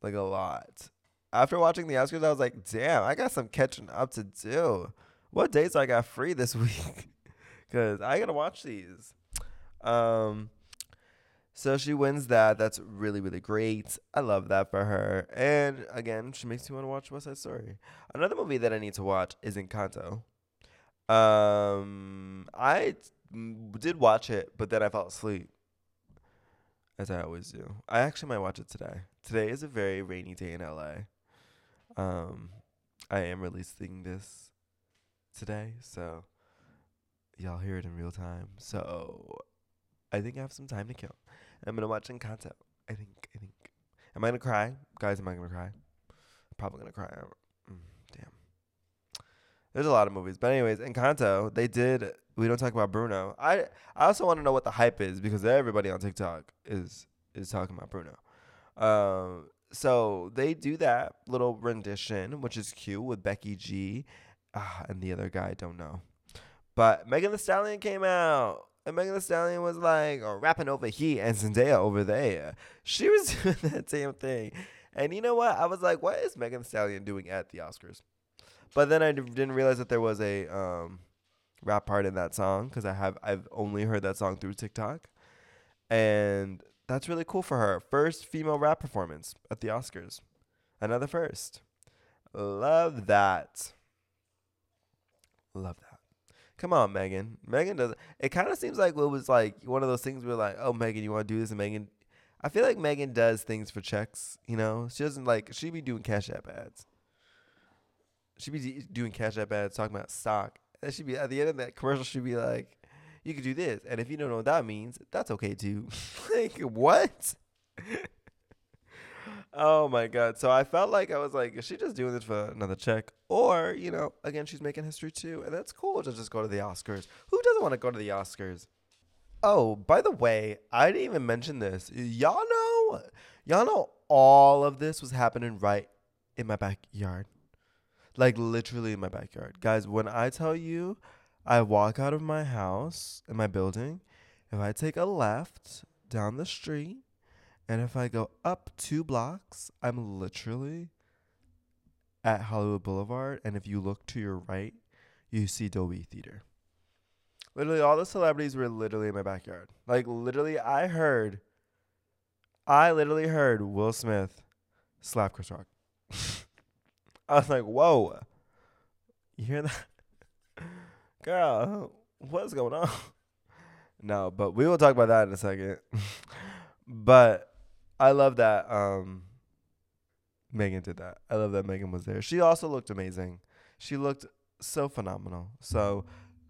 Like 0.03 0.15
a 0.15 0.23
lot. 0.23 0.91
After 1.33 1.59
watching 1.59 1.87
the 1.87 1.95
Oscars, 1.95 2.25
I 2.25 2.31
was 2.31 2.39
like, 2.39 2.69
damn, 2.71 3.03
I 3.03 3.15
got 3.15 3.33
some 3.33 3.49
catching 3.49 3.91
up 3.91 4.11
to 4.13 4.25
do. 4.25 4.93
What 5.31 5.53
dates 5.53 5.77
I 5.77 5.87
got 5.87 6.07
free 6.07 6.33
this 6.33 6.55
week? 6.57 7.09
because 7.69 8.01
I 8.01 8.19
gotta 8.19 8.33
watch 8.33 8.63
these. 8.63 9.15
Um, 9.83 10.51
so 11.57 11.79
she 11.79 11.95
wins 11.95 12.27
that. 12.27 12.59
That's 12.59 12.79
really 12.79 13.21
really 13.21 13.41
great. 13.41 13.99
I 14.13 14.21
love 14.21 14.49
that 14.49 14.71
for 14.71 14.85
her. 14.85 15.27
And 15.35 15.87
again, 15.91 16.33
she 16.33 16.47
makes 16.47 16.69
me 16.69 16.75
want 16.75 16.85
to 16.85 16.89
watch 16.89 17.11
West 17.11 17.25
Side 17.25 17.39
Story. 17.39 17.79
Another 18.15 18.37
movie 18.37 18.59
that 18.59 18.75
I 18.75 18.79
need 18.79 18.93
to 18.95 19.03
watch 19.03 19.35
is 19.43 19.57
Encanto. 19.57 20.23
Um, 21.09 22.47
I 22.53 22.97
did 23.79 23.99
watch 23.99 24.29
it, 24.29 24.53
but 24.59 24.69
then 24.69 24.83
I 24.83 24.91
fell 24.91 25.07
asleep, 25.07 25.49
as 26.99 27.11
I 27.11 27.23
always 27.23 27.51
do. 27.51 27.77
I 27.89 28.01
actually 28.01 28.29
might 28.29 28.39
watch 28.39 28.59
it 28.59 28.69
today. 28.69 29.03
Today 29.25 29.49
is 29.49 29.63
a 29.63 29.69
very 29.69 30.03
rainy 30.03 30.35
day 30.35 30.53
in 30.53 30.61
LA. 30.61 31.07
Um, 31.97 32.51
I 33.11 33.21
am 33.21 33.41
releasing 33.41 34.03
this 34.03 34.51
today, 35.37 35.75
so 35.81 36.25
y'all 37.39 37.59
hear 37.59 37.79
it 37.79 37.87
in 37.87 37.97
real 37.97 38.11
time. 38.11 38.49
So 38.59 39.39
I 40.13 40.21
think 40.21 40.37
I 40.37 40.41
have 40.41 40.53
some 40.53 40.67
time 40.67 40.89
to 40.89 40.95
kill. 40.95 41.15
I'm 41.67 41.75
gonna 41.75 41.89
watch 41.89 42.09
Encanto. 42.09 42.53
I 42.89 42.95
think. 42.95 43.29
I 43.35 43.39
think. 43.39 43.53
Am 44.15 44.25
I 44.25 44.29
gonna 44.29 44.39
cry, 44.39 44.75
guys? 44.99 45.21
Am 45.21 45.29
I 45.29 45.35
gonna 45.35 45.49
cry? 45.49 45.71
Probably 46.57 46.81
gonna 46.81 46.93
cry. 46.93 47.11
Mm, 47.71 47.77
damn. 48.13 48.31
There's 49.75 49.87
a 49.87 49.91
lot 49.91 50.07
of 50.07 50.13
movies, 50.13 50.39
but 50.39 50.53
anyways, 50.53 50.79
Encanto. 50.79 51.55
They 51.55 51.69
did. 51.69 52.13
We 52.37 52.49
don't 52.49 52.59
talk 52.59 52.73
about 52.73 52.93
Bruno. 52.93 53.35
I 53.39 53.65
I 53.95 54.07
also 54.07 54.27
want 54.27 54.39
to 54.39 54.43
know 54.43 54.53
what 54.53 54.65
the 54.65 54.71
hype 54.71 55.01
is 55.01 55.21
because 55.21 55.45
everybody 55.45 55.91
on 55.91 55.99
TikTok 56.01 56.53
is 56.65 57.07
is 57.35 57.51
talking 57.51 57.77
about 57.77 57.91
Bruno. 57.91 58.17
Um. 58.77 59.49
So 59.73 60.31
they 60.35 60.55
do 60.55 60.77
that 60.79 61.17
little 61.27 61.57
rendition, 61.57 62.41
which 62.41 62.57
is 62.57 62.73
cute 62.73 63.03
with 63.03 63.23
Becky 63.23 63.57
G, 63.57 64.07
ah, 64.55 64.85
and 64.89 65.03
the 65.03 65.13
other 65.13 65.29
guy 65.29 65.49
I 65.49 65.55
don't 65.55 65.77
know. 65.77 66.01
But 66.75 67.09
Megan 67.09 67.33
Thee 67.33 67.39
Stallion 67.39 67.81
came 67.81 68.05
out. 68.05 68.67
And 68.87 68.95
Megan 68.95 69.15
Thee 69.15 69.21
Stallion 69.21 69.63
was 69.63 69.77
like 69.77 70.23
oh, 70.23 70.37
rapping 70.37 70.69
over 70.69 70.87
here 70.87 71.25
and 71.25 71.37
Zendaya 71.37 71.75
over 71.75 72.05
there. 72.05 72.55
She 72.85 73.09
was 73.09 73.35
doing 73.43 73.57
that 73.63 73.91
same 73.91 74.13
thing. 74.15 74.53
And 74.95 75.13
you 75.13 75.21
know 75.21 75.35
what? 75.35 75.59
I 75.59 75.67
was 75.67 75.83
like, 75.83 76.01
what 76.03 76.19
is 76.21 76.37
Megan 76.37 76.63
Thee 76.63 76.69
Stallion 76.69 77.05
doing 77.05 77.29
at 77.29 77.51
the 77.51 77.59
Oscars? 77.59 78.01
But 78.75 78.89
then 78.89 79.03
I 79.03 79.11
didn't 79.13 79.53
realize 79.53 79.79
that 79.79 79.89
there 79.89 80.01
was 80.01 80.21
a 80.21 80.47
um, 80.49 81.01
rap 81.65 81.85
part 81.87 82.07
in 82.07 82.15
that 82.15 82.35
song 82.35 82.69
because 82.69 82.85
I 82.85 82.93
have 82.93 83.19
I've 83.23 83.49
only 83.51 83.85
heard 83.85 84.03
that 84.03 84.17
song 84.17 84.37
through 84.37 84.55
TikTok, 84.55 85.09
and 85.91 86.63
that's 86.87 87.09
really 87.09 87.25
cool 87.27 87.43
for 87.43 87.59
her. 87.59 87.81
First 87.81 88.27
female 88.27 88.59
rap 88.59 88.81
performance 88.81 89.35
at 89.51 89.61
the 89.61 89.69
Oscars, 89.69 90.21
another 90.81 91.07
first. 91.07 91.61
Love 92.33 93.07
that. 93.07 93.73
Love 95.55 95.77
that. 95.79 95.86
Come 96.59 96.73
on, 96.73 96.93
Megan. 96.93 97.37
Megan 97.47 97.77
doesn't. 97.77 97.99
It 98.19 98.31
kind 98.31 98.49
of 98.49 98.59
seems 98.59 98.79
like 98.79 98.97
it 98.97 99.07
was 99.07 99.29
like 99.29 99.63
one 99.65 99.83
of 99.83 99.89
those 99.89 100.03
things 100.03 100.25
where 100.25 100.37
like, 100.37 100.57
oh, 100.59 100.73
Megan, 100.73 101.03
you 101.03 101.13
want 101.13 101.29
to 101.29 101.35
do 101.35 101.41
this, 101.41 101.51
and 101.51 101.59
Megan. 101.59 101.89
I 102.41 102.49
feel 102.49 102.63
like 102.63 102.79
Megan 102.79 103.13
does 103.13 103.43
things 103.43 103.71
for 103.71 103.81
checks. 103.81 104.39
You 104.47 104.57
know, 104.57 104.89
she 104.91 105.05
doesn't 105.05 105.25
like. 105.25 105.51
She 105.53 105.71
be 105.71 105.83
doing 105.83 106.03
Cash 106.03 106.31
App 106.31 106.49
ads. 106.49 106.87
She 108.39 108.51
be 108.51 108.85
doing 108.93 109.13
Cash 109.13 109.37
App 109.39 109.53
ads 109.53 109.77
talking 109.77 109.95
about 109.95 110.11
stock. 110.11 110.59
And 110.83 110.93
she 110.93 111.03
be 111.03 111.17
at 111.17 111.31
the 111.31 111.41
end 111.41 111.51
of 111.51 111.57
that 111.59 111.77
commercial. 111.77 112.05
She'd 112.05 112.25
be 112.25 112.37
like, 112.37 112.77
"You 113.25 113.35
could 113.35 113.45
do 113.45 113.55
this," 113.55 113.81
and 113.89 114.01
if 114.01 114.11
you 114.11 114.17
don't 114.17 114.31
know 114.31 114.37
what 114.37 114.45
that 114.47 114.65
means, 114.65 114.99
that's 115.11 115.31
okay 115.33 115.55
too. 115.55 115.89
like 116.35 116.59
what? 116.61 117.35
Oh 119.59 119.89
my 119.89 120.07
god! 120.07 120.37
So 120.37 120.51
I 120.51 120.65
felt 120.65 120.91
like 120.91 121.11
I 121.11 121.17
was 121.17 121.33
like, 121.33 121.55
is 121.55 121.65
she 121.65 121.79
just 121.79 121.97
doing 121.97 122.13
this 122.13 122.25
for 122.25 122.51
another 122.51 122.75
check, 122.75 123.13
or 123.31 123.75
you 123.77 123.91
know, 123.91 124.13
again, 124.23 124.45
she's 124.45 124.61
making 124.61 124.85
history 124.85 125.11
too, 125.11 125.43
and 125.47 125.55
that's 125.55 125.73
cool 125.73 126.03
to 126.03 126.13
just 126.13 126.31
go 126.31 126.43
to 126.43 126.49
the 126.49 126.59
Oscars. 126.59 127.07
Who 127.31 127.41
doesn't 127.43 127.63
want 127.63 127.73
to 127.73 127.79
go 127.79 127.91
to 127.91 127.99
the 127.99 128.11
Oscars? 128.11 128.67
Oh, 129.43 129.75
by 129.77 130.03
the 130.03 130.11
way, 130.11 130.59
I 130.71 130.93
didn't 130.93 131.05
even 131.05 131.25
mention 131.25 131.59
this. 131.59 131.91
Y'all 131.91 132.45
know, 132.51 133.01
y'all 133.47 133.65
know, 133.65 133.91
all 134.09 134.63
of 134.63 134.79
this 134.79 135.01
was 135.01 135.13
happening 135.13 135.59
right 135.59 135.89
in 136.37 136.47
my 136.47 136.57
backyard, 136.57 137.27
like 138.15 138.37
literally 138.37 138.93
in 138.93 139.01
my 139.01 139.09
backyard, 139.09 139.61
guys. 139.61 139.89
When 139.89 140.07
I 140.07 140.29
tell 140.29 140.55
you, 140.55 140.99
I 141.47 141.63
walk 141.63 141.99
out 141.99 142.13
of 142.13 142.21
my 142.21 142.45
house 142.45 143.23
in 143.27 143.37
my 143.37 143.47
building, 143.47 144.03
if 144.53 144.61
I 144.61 144.73
take 144.73 144.99
a 144.99 145.07
left 145.07 145.87
down 146.11 146.37
the 146.37 146.45
street 146.45 146.99
and 147.69 147.81
if 147.81 147.97
I 147.97 148.09
go 148.09 148.31
up 148.45 148.71
two 148.77 149.03
blocks, 149.03 149.71
I'm 149.83 150.21
literally 150.21 150.91
at 152.23 152.43
Hollywood 152.43 152.83
Boulevard. 152.83 153.41
And 153.45 153.57
if 153.57 153.67
you 153.67 153.81
look 153.81 154.07
to 154.07 154.21
your 154.21 154.39
right, 154.39 154.75
you 155.31 155.47
see 155.47 155.69
Dolby 155.69 156.03
Theater. 156.03 156.43
Literally, 157.55 157.81
all 157.81 157.97
the 157.97 158.07
celebrities 158.07 158.55
were 158.55 158.69
literally 158.69 159.09
in 159.09 159.15
my 159.15 159.23
backyard. 159.23 159.71
Like, 159.87 160.07
literally, 160.07 160.59
I 160.59 160.89
heard, 160.89 161.41
I 162.67 162.93
literally 162.93 163.29
heard 163.29 163.63
Will 163.63 163.93
Smith 163.93 164.43
slap 165.01 165.33
Chris 165.33 165.51
Rock. 165.51 165.67
I 167.29 167.37
was 167.37 167.49
like, 167.49 167.63
whoa. 167.63 168.21
You 169.37 169.45
hear 169.45 169.63
that? 169.63 169.87
Girl, 171.23 171.93
what's 172.19 172.55
going 172.55 172.75
on? 172.75 172.89
No, 174.03 174.31
but 174.31 174.51
we 174.53 174.69
will 174.69 174.77
talk 174.77 174.93
about 174.93 175.09
that 175.09 175.27
in 175.27 175.33
a 175.33 175.39
second. 175.39 175.79
but 176.87 177.56
I 177.99 178.13
love 178.13 178.37
that 178.37 178.71
um 178.71 179.23
Megan 180.53 180.83
did 180.83 180.99
that. 180.99 181.19
I 181.31 181.37
love 181.37 181.53
that 181.53 181.67
Megan 181.67 181.91
was 181.91 182.05
there. 182.05 182.23
She 182.23 182.41
also 182.41 182.69
looked 182.69 182.91
amazing. 182.91 183.41
She 183.79 183.97
looked 183.97 184.27
so 184.61 184.89
phenomenal. 184.89 185.51
So 185.61 186.05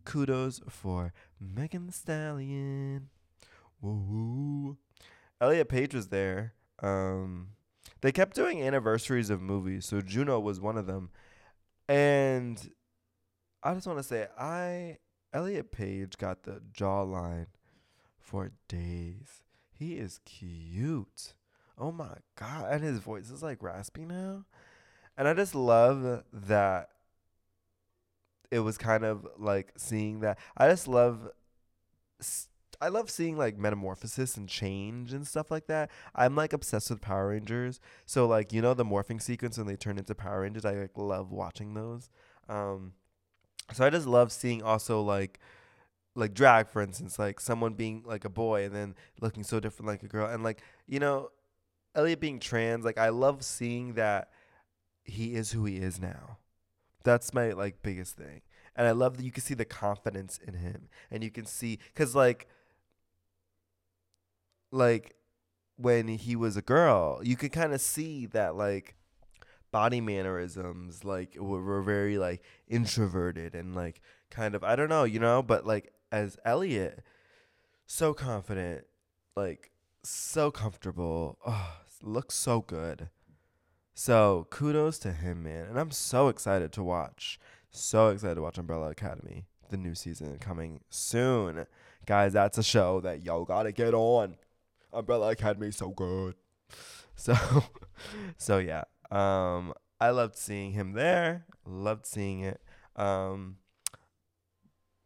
kudos 0.04 0.60
for 0.68 1.12
Megan 1.40 1.86
Thee 1.86 1.92
Stallion. 1.92 3.08
Woo. 3.80 4.76
Elliot 5.40 5.68
Page 5.68 5.94
was 5.94 6.08
there. 6.08 6.54
Um 6.82 7.48
they 8.00 8.12
kept 8.12 8.36
doing 8.36 8.62
anniversaries 8.62 9.30
of 9.30 9.40
movies. 9.40 9.86
So 9.86 10.00
Juno 10.00 10.38
was 10.40 10.60
one 10.60 10.76
of 10.76 10.86
them. 10.86 11.10
And 11.88 12.70
I 13.62 13.74
just 13.74 13.86
want 13.86 13.98
to 13.98 14.02
say 14.02 14.28
I 14.38 14.98
Elliot 15.32 15.72
Page 15.72 16.18
got 16.18 16.42
the 16.44 16.62
jawline 16.72 17.46
for 18.18 18.52
days. 18.68 19.42
He 19.78 19.94
is 19.94 20.20
cute. 20.24 21.34
Oh 21.78 21.92
my 21.92 22.16
god, 22.36 22.72
and 22.72 22.82
his 22.82 22.98
voice 22.98 23.30
is 23.30 23.42
like 23.42 23.62
raspy 23.62 24.04
now. 24.04 24.44
And 25.16 25.28
I 25.28 25.34
just 25.34 25.54
love 25.54 26.24
that 26.32 26.90
it 28.50 28.60
was 28.60 28.78
kind 28.78 29.04
of 29.04 29.26
like 29.38 29.72
seeing 29.76 30.20
that. 30.20 30.38
I 30.56 30.68
just 30.68 30.88
love 30.88 31.28
I 32.80 32.88
love 32.88 33.10
seeing 33.10 33.36
like 33.36 33.58
metamorphosis 33.58 34.36
and 34.36 34.48
change 34.48 35.12
and 35.12 35.26
stuff 35.26 35.50
like 35.50 35.66
that. 35.66 35.90
I'm 36.14 36.36
like 36.36 36.52
obsessed 36.52 36.90
with 36.90 37.00
Power 37.00 37.28
Rangers. 37.28 37.80
So 38.04 38.26
like, 38.26 38.52
you 38.52 38.62
know 38.62 38.74
the 38.74 38.84
morphing 38.84 39.20
sequence 39.20 39.58
when 39.58 39.66
they 39.66 39.76
turn 39.76 39.98
into 39.98 40.14
Power 40.14 40.42
Rangers, 40.42 40.64
I 40.64 40.72
like 40.72 40.96
love 40.96 41.32
watching 41.32 41.74
those. 41.74 42.10
Um 42.48 42.92
so 43.72 43.84
I 43.84 43.90
just 43.90 44.06
love 44.06 44.32
seeing 44.32 44.62
also 44.62 45.02
like 45.02 45.40
like 46.16 46.34
drag 46.34 46.68
for 46.68 46.82
instance 46.82 47.18
like 47.18 47.38
someone 47.38 47.74
being 47.74 48.02
like 48.06 48.24
a 48.24 48.30
boy 48.30 48.64
and 48.64 48.74
then 48.74 48.94
looking 49.20 49.44
so 49.44 49.60
different 49.60 49.86
like 49.86 50.02
a 50.02 50.08
girl. 50.08 50.28
And 50.28 50.42
like 50.42 50.62
you 50.86 50.98
know 50.98 51.30
elliot 51.94 52.20
being 52.20 52.38
trans 52.38 52.84
like 52.84 52.98
i 52.98 53.08
love 53.08 53.42
seeing 53.42 53.94
that 53.94 54.30
he 55.04 55.34
is 55.34 55.52
who 55.52 55.64
he 55.64 55.76
is 55.76 56.00
now. 56.00 56.38
That's 57.04 57.32
my 57.32 57.52
like 57.52 57.82
biggest 57.82 58.16
thing. 58.16 58.42
And 58.74 58.86
i 58.86 58.90
love 58.90 59.16
that 59.16 59.24
you 59.24 59.30
can 59.30 59.42
see 59.42 59.54
the 59.54 59.64
confidence 59.64 60.40
in 60.44 60.54
him. 60.54 60.88
And 61.10 61.22
you 61.22 61.30
can 61.30 61.46
see 61.46 61.78
because 61.94 62.14
like 62.14 62.48
like 64.72 65.14
when 65.76 66.08
he 66.08 66.34
was 66.34 66.56
a 66.56 66.62
girl 66.62 67.20
you 67.22 67.36
could 67.36 67.52
kind 67.52 67.72
of 67.72 67.80
see 67.80 68.26
that 68.26 68.56
like 68.56 68.96
body 69.70 70.00
mannerisms 70.00 71.04
like 71.04 71.36
were, 71.38 71.62
were 71.62 71.82
very 71.82 72.18
like 72.18 72.42
introverted 72.68 73.54
and 73.54 73.74
like 73.74 74.00
kind 74.30 74.54
of 74.54 74.64
i 74.64 74.74
don't 74.74 74.88
know 74.88 75.04
you 75.04 75.20
know 75.20 75.42
but 75.42 75.66
like 75.66 75.92
as 76.16 76.38
Elliot, 76.46 77.02
so 77.86 78.14
confident, 78.14 78.84
like 79.36 79.70
so 80.02 80.50
comfortable. 80.50 81.38
Oh, 81.46 81.76
looks 82.02 82.34
so 82.34 82.62
good. 82.62 83.10
So 83.94 84.46
kudos 84.50 84.98
to 85.00 85.12
him, 85.12 85.42
man. 85.42 85.66
And 85.66 85.78
I'm 85.78 85.90
so 85.90 86.28
excited 86.28 86.72
to 86.72 86.82
watch. 86.82 87.38
So 87.70 88.08
excited 88.08 88.36
to 88.36 88.42
watch 88.42 88.56
Umbrella 88.56 88.90
Academy, 88.90 89.44
the 89.68 89.76
new 89.76 89.94
season 89.94 90.38
coming 90.38 90.80
soon. 90.88 91.66
Guys, 92.06 92.32
that's 92.32 92.56
a 92.56 92.62
show 92.62 93.00
that 93.02 93.22
y'all 93.22 93.44
gotta 93.44 93.72
get 93.72 93.92
on. 93.92 94.36
Umbrella 94.92 95.30
Academy 95.30 95.70
so 95.70 95.90
good. 95.90 96.34
So 97.18 97.34
so 98.36 98.58
yeah. 98.58 98.84
Um 99.10 99.72
I 99.98 100.10
loved 100.10 100.36
seeing 100.36 100.72
him 100.72 100.92
there. 100.92 101.46
Loved 101.64 102.04
seeing 102.04 102.40
it. 102.40 102.60
Um 102.94 103.56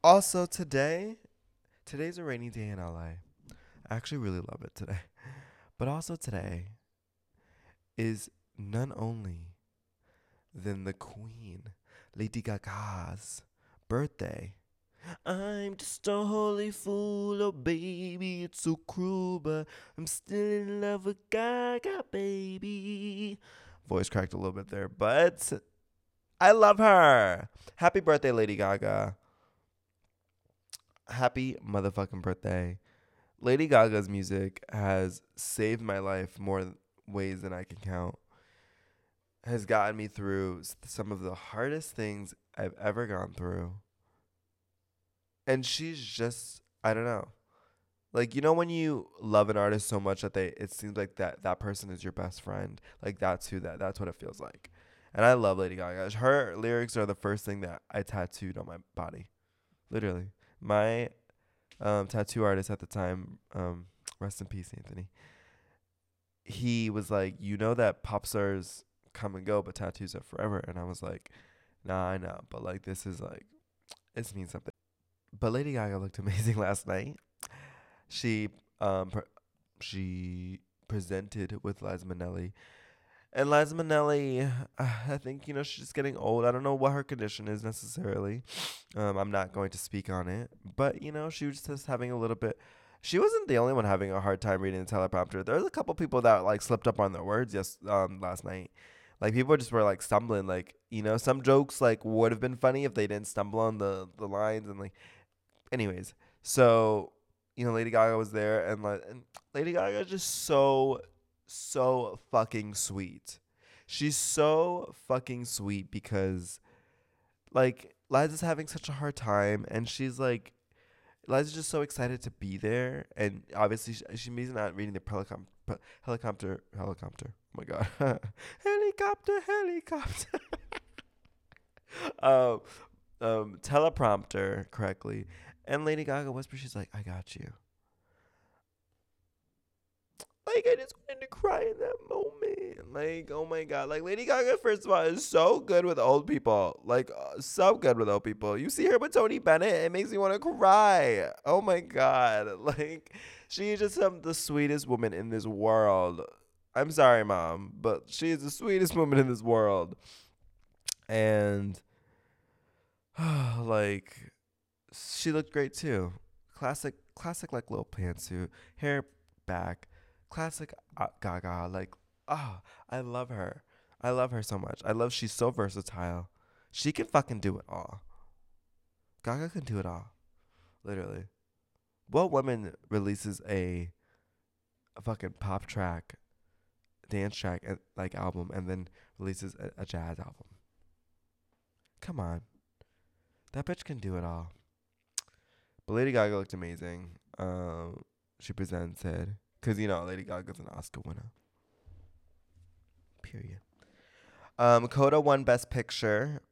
also 0.02 0.46
today, 0.46 1.16
today's 1.84 2.18
a 2.18 2.24
rainy 2.24 2.50
day 2.50 2.68
in 2.68 2.78
LA. 2.78 3.18
I 3.88 3.94
actually 3.96 4.18
really 4.18 4.40
love 4.40 4.62
it 4.62 4.74
today. 4.74 5.00
But 5.78 5.88
also 5.88 6.14
today 6.14 6.72
is 7.96 8.28
none 8.58 8.92
only 8.94 9.54
than 10.54 10.84
the 10.84 10.92
Queen, 10.92 11.62
Lady 12.14 12.42
Gaga's 12.42 13.40
birthday. 13.88 14.52
I'm 15.24 15.76
just 15.76 16.06
a 16.06 16.22
holy 16.22 16.70
fool, 16.70 17.42
oh 17.42 17.52
baby, 17.52 18.42
it's 18.42 18.60
so 18.60 18.76
cruel, 18.86 19.40
but 19.40 19.66
I'm 19.96 20.06
still 20.06 20.36
in 20.36 20.82
love 20.82 21.06
with 21.06 21.30
Gaga, 21.30 22.04
baby. 22.10 23.38
Voice 23.88 24.10
cracked 24.10 24.34
a 24.34 24.36
little 24.36 24.52
bit 24.52 24.68
there, 24.68 24.90
but 24.90 25.50
I 26.38 26.52
love 26.52 26.76
her. 26.76 27.48
Happy 27.76 28.00
birthday, 28.00 28.32
Lady 28.32 28.56
Gaga. 28.56 29.16
Happy 31.11 31.57
motherfucking 31.66 32.23
birthday. 32.23 32.79
Lady 33.40 33.66
Gaga's 33.66 34.09
music 34.09 34.62
has 34.70 35.23
saved 35.35 35.81
my 35.81 35.99
life 35.99 36.38
more 36.38 36.75
ways 37.07 37.42
than 37.42 37.53
I 37.53 37.64
can 37.64 37.79
count. 37.79 38.16
Has 39.44 39.64
gotten 39.64 39.96
me 39.96 40.07
through 40.07 40.62
some 40.85 41.11
of 41.11 41.20
the 41.20 41.35
hardest 41.35 41.96
things 41.96 42.35
I've 42.57 42.75
ever 42.81 43.07
gone 43.07 43.33
through. 43.35 43.73
And 45.46 45.64
she's 45.64 46.01
just 46.01 46.61
I 46.85 46.94
don't 46.94 47.05
know. 47.05 47.29
Like 48.12 48.35
you 48.35 48.42
know 48.42 48.53
when 48.53 48.68
you 48.68 49.09
love 49.20 49.49
an 49.51 49.57
artist 49.57 49.88
so 49.88 49.99
much 49.99 50.20
that 50.23 50.35
they 50.35 50.49
it 50.57 50.73
seems 50.73 50.96
like 50.96 51.16
that 51.16 51.42
that 51.42 51.59
person 51.59 51.90
is 51.90 52.05
your 52.05 52.12
best 52.12 52.42
friend. 52.42 52.81
Like 53.03 53.18
that's 53.18 53.49
who 53.49 53.61
that 53.61 53.79
that's 53.79 53.99
what 53.99 54.09
it 54.09 54.16
feels 54.16 54.40
like. 54.40 54.70
And 55.14 55.25
I 55.25 55.33
love 55.33 55.59
Lady 55.59 55.77
Gaga. 55.77 56.11
Her 56.18 56.55
lyrics 56.57 56.96
are 56.96 57.07
the 57.07 57.14
first 57.14 57.44
thing 57.44 57.62
that 57.62 57.83
I 57.90 58.03
tattooed 58.03 58.59
on 58.59 58.66
my 58.66 58.77
body. 58.94 59.29
Literally. 59.90 60.29
My 60.61 61.09
um, 61.81 62.07
tattoo 62.07 62.44
artist 62.44 62.70
at 62.70 62.79
the 62.81 62.87
time, 62.87 63.38
um, 63.55 63.87
rest 64.18 64.40
in 64.40 64.46
peace, 64.46 64.70
Anthony. 64.77 65.09
He 66.44 66.90
was 66.90 67.11
like, 67.11 67.37
You 67.38 67.57
know 67.57 67.75
that 67.75 68.03
pop 68.03 68.27
stars 68.27 68.85
come 69.12 69.35
and 69.35 69.46
go, 69.46 69.62
but 69.62 69.75
tattoos 69.75 70.14
are 70.14 70.23
forever. 70.23 70.62
And 70.66 70.79
I 70.79 70.85
was 70.85 71.03
like, 71.03 71.31
Nah, 71.85 72.09
I 72.11 72.18
know. 72.18 72.40
But 72.51 72.62
like, 72.62 72.83
this 72.83 73.07
is 73.07 73.20
like, 73.20 73.46
this 74.14 74.35
means 74.35 74.51
something. 74.51 74.75
But 75.38 75.53
Lady 75.53 75.73
Gaga 75.73 75.99
looked 75.99 76.18
amazing 76.20 76.57
last 76.57 76.87
night. 76.87 77.16
She, 78.09 78.49
um, 78.81 79.11
pr- 79.11 79.20
she 79.81 80.59
presented 80.88 81.61
with 81.62 81.83
Liza 81.83 82.05
Minnelli 82.05 82.53
and 83.32 83.50
Liza 83.50 83.74
Minnelli, 83.74 84.50
I 84.78 85.18
think 85.18 85.46
you 85.46 85.54
know 85.54 85.62
she's 85.62 85.92
getting 85.92 86.16
old. 86.16 86.44
I 86.44 86.50
don't 86.50 86.62
know 86.62 86.74
what 86.74 86.92
her 86.92 87.04
condition 87.04 87.48
is 87.48 87.62
necessarily. 87.62 88.42
Um, 88.96 89.16
I'm 89.16 89.30
not 89.30 89.52
going 89.52 89.70
to 89.70 89.78
speak 89.78 90.10
on 90.10 90.28
it, 90.28 90.50
but 90.76 91.02
you 91.02 91.12
know 91.12 91.30
she 91.30 91.46
was 91.46 91.62
just 91.62 91.86
having 91.86 92.10
a 92.10 92.18
little 92.18 92.36
bit. 92.36 92.58
She 93.02 93.18
wasn't 93.18 93.48
the 93.48 93.58
only 93.58 93.72
one 93.72 93.84
having 93.84 94.12
a 94.12 94.20
hard 94.20 94.40
time 94.40 94.60
reading 94.60 94.84
the 94.84 94.90
teleprompter. 94.92 95.44
There's 95.44 95.64
a 95.64 95.70
couple 95.70 95.94
people 95.94 96.20
that 96.22 96.44
like 96.44 96.60
slipped 96.60 96.86
up 96.86 97.00
on 97.00 97.12
their 97.12 97.24
words 97.24 97.54
yes 97.54 97.78
um 97.88 98.20
last 98.20 98.44
night. 98.44 98.70
Like 99.20 99.34
people 99.34 99.56
just 99.56 99.72
were 99.72 99.84
like 99.84 100.02
stumbling. 100.02 100.46
Like 100.46 100.74
you 100.90 101.02
know 101.02 101.16
some 101.16 101.42
jokes 101.42 101.80
like 101.80 102.04
would 102.04 102.32
have 102.32 102.40
been 102.40 102.56
funny 102.56 102.84
if 102.84 102.94
they 102.94 103.06
didn't 103.06 103.28
stumble 103.28 103.60
on 103.60 103.78
the 103.78 104.08
the 104.18 104.26
lines 104.26 104.68
and 104.68 104.78
like. 104.78 104.92
Anyways, 105.72 106.14
so 106.42 107.12
you 107.56 107.64
know 107.64 107.72
Lady 107.72 107.90
Gaga 107.90 108.18
was 108.18 108.32
there 108.32 108.66
and 108.66 108.82
like 108.82 109.02
and 109.08 109.22
Lady 109.54 109.72
Gaga 109.72 110.00
is 110.00 110.08
just 110.08 110.44
so 110.44 111.00
so 111.50 112.18
fucking 112.30 112.74
sweet. 112.74 113.38
She's 113.86 114.16
so 114.16 114.94
fucking 115.08 115.46
sweet 115.46 115.90
because, 115.90 116.60
like, 117.52 117.96
Liza's 118.08 118.40
having 118.40 118.68
such 118.68 118.88
a 118.88 118.92
hard 118.92 119.16
time, 119.16 119.64
and 119.68 119.88
she's 119.88 120.20
like, 120.20 120.52
Liza's 121.26 121.52
just 121.52 121.68
so 121.68 121.82
excited 121.82 122.22
to 122.22 122.30
be 122.30 122.56
there, 122.56 123.06
and 123.16 123.42
obviously 123.54 123.94
she, 123.94 124.04
she's 124.14 124.50
not 124.50 124.76
reading 124.76 124.94
the 124.94 125.02
helicopter, 125.04 125.80
helicopter, 126.02 126.62
helicopter. 126.76 127.32
Oh 127.32 127.58
my 127.58 127.64
god, 127.64 127.88
helicopter, 128.64 129.40
helicopter. 129.40 130.38
um, 132.22 132.60
um, 133.20 133.58
teleprompter 133.62 134.70
correctly, 134.70 135.26
and 135.64 135.84
Lady 135.84 136.04
Gaga 136.04 136.30
whispers, 136.30 136.60
she's 136.60 136.76
like, 136.76 136.90
"I 136.94 137.02
got 137.02 137.34
you." 137.34 137.52
Like 140.46 140.66
I 140.70 140.74
just 140.76 140.94
wanted 140.96 141.20
to 141.20 141.26
cry 141.29 141.61
in 141.61 141.79
that 141.79 141.96
moment. 142.09 142.92
Like 142.92 143.31
oh 143.31 143.44
my 143.44 143.64
god. 143.64 143.88
Like 143.88 144.03
Lady 144.03 144.24
Gaga, 144.24 144.59
first 144.62 144.85
of 144.85 144.90
all, 144.90 145.03
is 145.03 145.24
so 145.24 145.61
good 145.61 145.85
with 145.85 145.98
old 145.98 146.26
people. 146.26 146.81
Like 146.85 147.11
uh, 147.11 147.40
so 147.40 147.74
good 147.76 147.98
with 147.98 148.09
old 148.09 148.24
people. 148.24 148.59
You 148.59 148.70
see 148.70 148.87
her 148.87 148.98
with 148.98 149.12
Tony 149.12 149.38
Bennett, 149.38 149.72
it 149.72 149.92
makes 149.92 150.11
me 150.11 150.18
want 150.18 150.33
to 150.33 150.38
cry. 150.38 151.31
Oh 151.44 151.61
my 151.61 151.81
god. 151.81 152.48
Like 152.81 153.14
she 153.48 153.70
is 153.70 153.81
just 153.81 153.98
um, 153.98 154.22
the 154.22 154.35
sweetest 154.35 154.87
woman 154.87 155.12
in 155.12 155.29
this 155.29 155.46
world. 155.46 156.22
I'm 156.74 156.90
sorry, 156.90 157.24
mom, 157.24 157.72
but 157.81 158.05
she 158.07 158.31
is 158.31 158.42
the 158.42 158.50
sweetest 158.50 158.94
woman 158.96 159.18
in 159.18 159.29
this 159.29 159.42
world. 159.42 159.96
And 161.09 161.81
like 163.59 164.31
she 164.92 165.33
looked 165.33 165.53
great 165.53 165.74
too. 165.74 166.12
Classic, 166.55 166.94
classic 167.14 167.53
like 167.53 167.70
little 167.70 167.88
pantsuit, 167.90 168.48
hair 168.76 169.05
back, 169.46 169.88
classic 170.30 170.72
uh, 170.96 171.08
Gaga. 171.20 171.68
Like, 171.70 171.90
ah, 172.28 172.60
oh, 172.62 172.68
I 172.88 173.00
love 173.00 173.28
her. 173.28 173.62
I 174.00 174.10
love 174.10 174.30
her 174.30 174.42
so 174.42 174.58
much. 174.58 174.80
I 174.84 174.92
love 174.92 175.12
she's 175.12 175.32
so 175.32 175.50
versatile. 175.50 176.30
She 176.70 176.92
can 176.92 177.06
fucking 177.06 177.40
do 177.40 177.58
it 177.58 177.64
all. 177.68 178.02
Gaga 179.24 179.50
can 179.50 179.64
do 179.64 179.78
it 179.78 179.86
all. 179.86 180.12
Literally. 180.84 181.24
What 182.08 182.30
woman 182.30 182.72
releases 182.88 183.40
a 183.48 183.90
a 184.96 185.02
fucking 185.02 185.34
pop 185.38 185.66
track, 185.66 186.14
dance 187.08 187.36
track 187.36 187.62
and 187.66 187.78
like 187.96 188.14
album 188.14 188.50
and 188.52 188.68
then 188.68 188.88
releases 189.18 189.54
a, 189.56 189.82
a 189.82 189.84
jazz 189.84 190.18
album? 190.18 190.46
Come 192.00 192.18
on. 192.18 192.42
That 193.52 193.66
bitch 193.66 193.84
can 193.84 193.98
do 193.98 194.16
it 194.16 194.24
all. 194.24 194.52
But 195.86 195.94
Lady 195.94 196.12
Gaga 196.12 196.36
looked 196.36 196.54
amazing. 196.54 197.18
Um, 197.38 198.04
she 198.40 198.52
presented. 198.52 199.36
Because, 199.61 199.79
you 199.79 199.88
know, 199.88 200.05
Lady 200.05 200.23
Gaga's 200.23 200.59
an 200.59 200.68
Oscar 200.68 201.01
winner. 201.05 201.33
Period. 203.23 203.61
Um, 204.59 204.88
Coda 204.88 205.20
won 205.20 205.44
Best 205.44 205.70
Picture. 205.70 206.42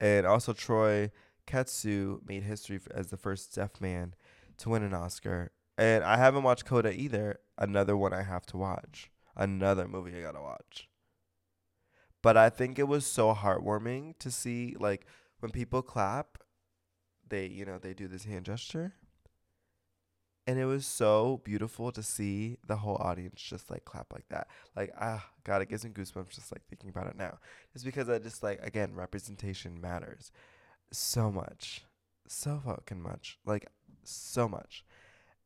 And 0.00 0.26
also 0.26 0.52
Troy 0.52 1.10
Kotsur 1.46 2.20
made 2.26 2.44
history 2.44 2.78
as 2.94 3.08
the 3.08 3.16
first 3.16 3.54
deaf 3.54 3.80
man 3.80 4.14
to 4.58 4.70
win 4.70 4.82
an 4.82 4.94
Oscar. 4.94 5.50
And 5.76 6.04
I 6.04 6.16
haven't 6.16 6.42
watched 6.42 6.64
Coda 6.64 6.92
either. 6.92 7.40
Another 7.56 7.96
one 7.96 8.12
I 8.12 8.22
have 8.22 8.46
to 8.46 8.56
watch. 8.56 9.10
Another 9.36 9.88
movie 9.88 10.16
I 10.16 10.22
gotta 10.22 10.40
watch. 10.40 10.88
But 12.22 12.36
I 12.36 12.50
think 12.50 12.78
it 12.78 12.88
was 12.88 13.06
so 13.06 13.34
heartwarming 13.34 14.18
to 14.18 14.30
see, 14.30 14.74
like, 14.78 15.06
when 15.38 15.52
people 15.52 15.82
clap, 15.82 16.38
they, 17.28 17.46
you 17.46 17.64
know, 17.64 17.78
they 17.78 17.94
do 17.94 18.08
this 18.08 18.24
hand 18.24 18.44
gesture 18.44 18.94
and 20.48 20.58
it 20.58 20.64
was 20.64 20.86
so 20.86 21.42
beautiful 21.44 21.92
to 21.92 22.02
see 22.02 22.56
the 22.66 22.76
whole 22.76 22.96
audience 22.96 23.38
just 23.38 23.70
like 23.70 23.84
clap 23.84 24.10
like 24.14 24.26
that. 24.30 24.48
Like 24.74 24.90
ah 24.98 25.24
god 25.44 25.60
it 25.60 25.68
gives 25.68 25.84
me 25.84 25.90
goosebumps 25.90 26.30
just 26.30 26.50
like 26.50 26.62
thinking 26.70 26.88
about 26.88 27.06
it 27.06 27.16
now. 27.16 27.38
It's 27.74 27.84
because 27.84 28.08
i 28.08 28.18
just 28.18 28.42
like 28.42 28.58
again 28.62 28.94
representation 28.94 29.78
matters 29.78 30.32
so 30.90 31.30
much 31.30 31.84
so 32.26 32.62
fucking 32.64 33.02
much 33.02 33.38
like 33.44 33.66
so 34.04 34.48
much. 34.48 34.86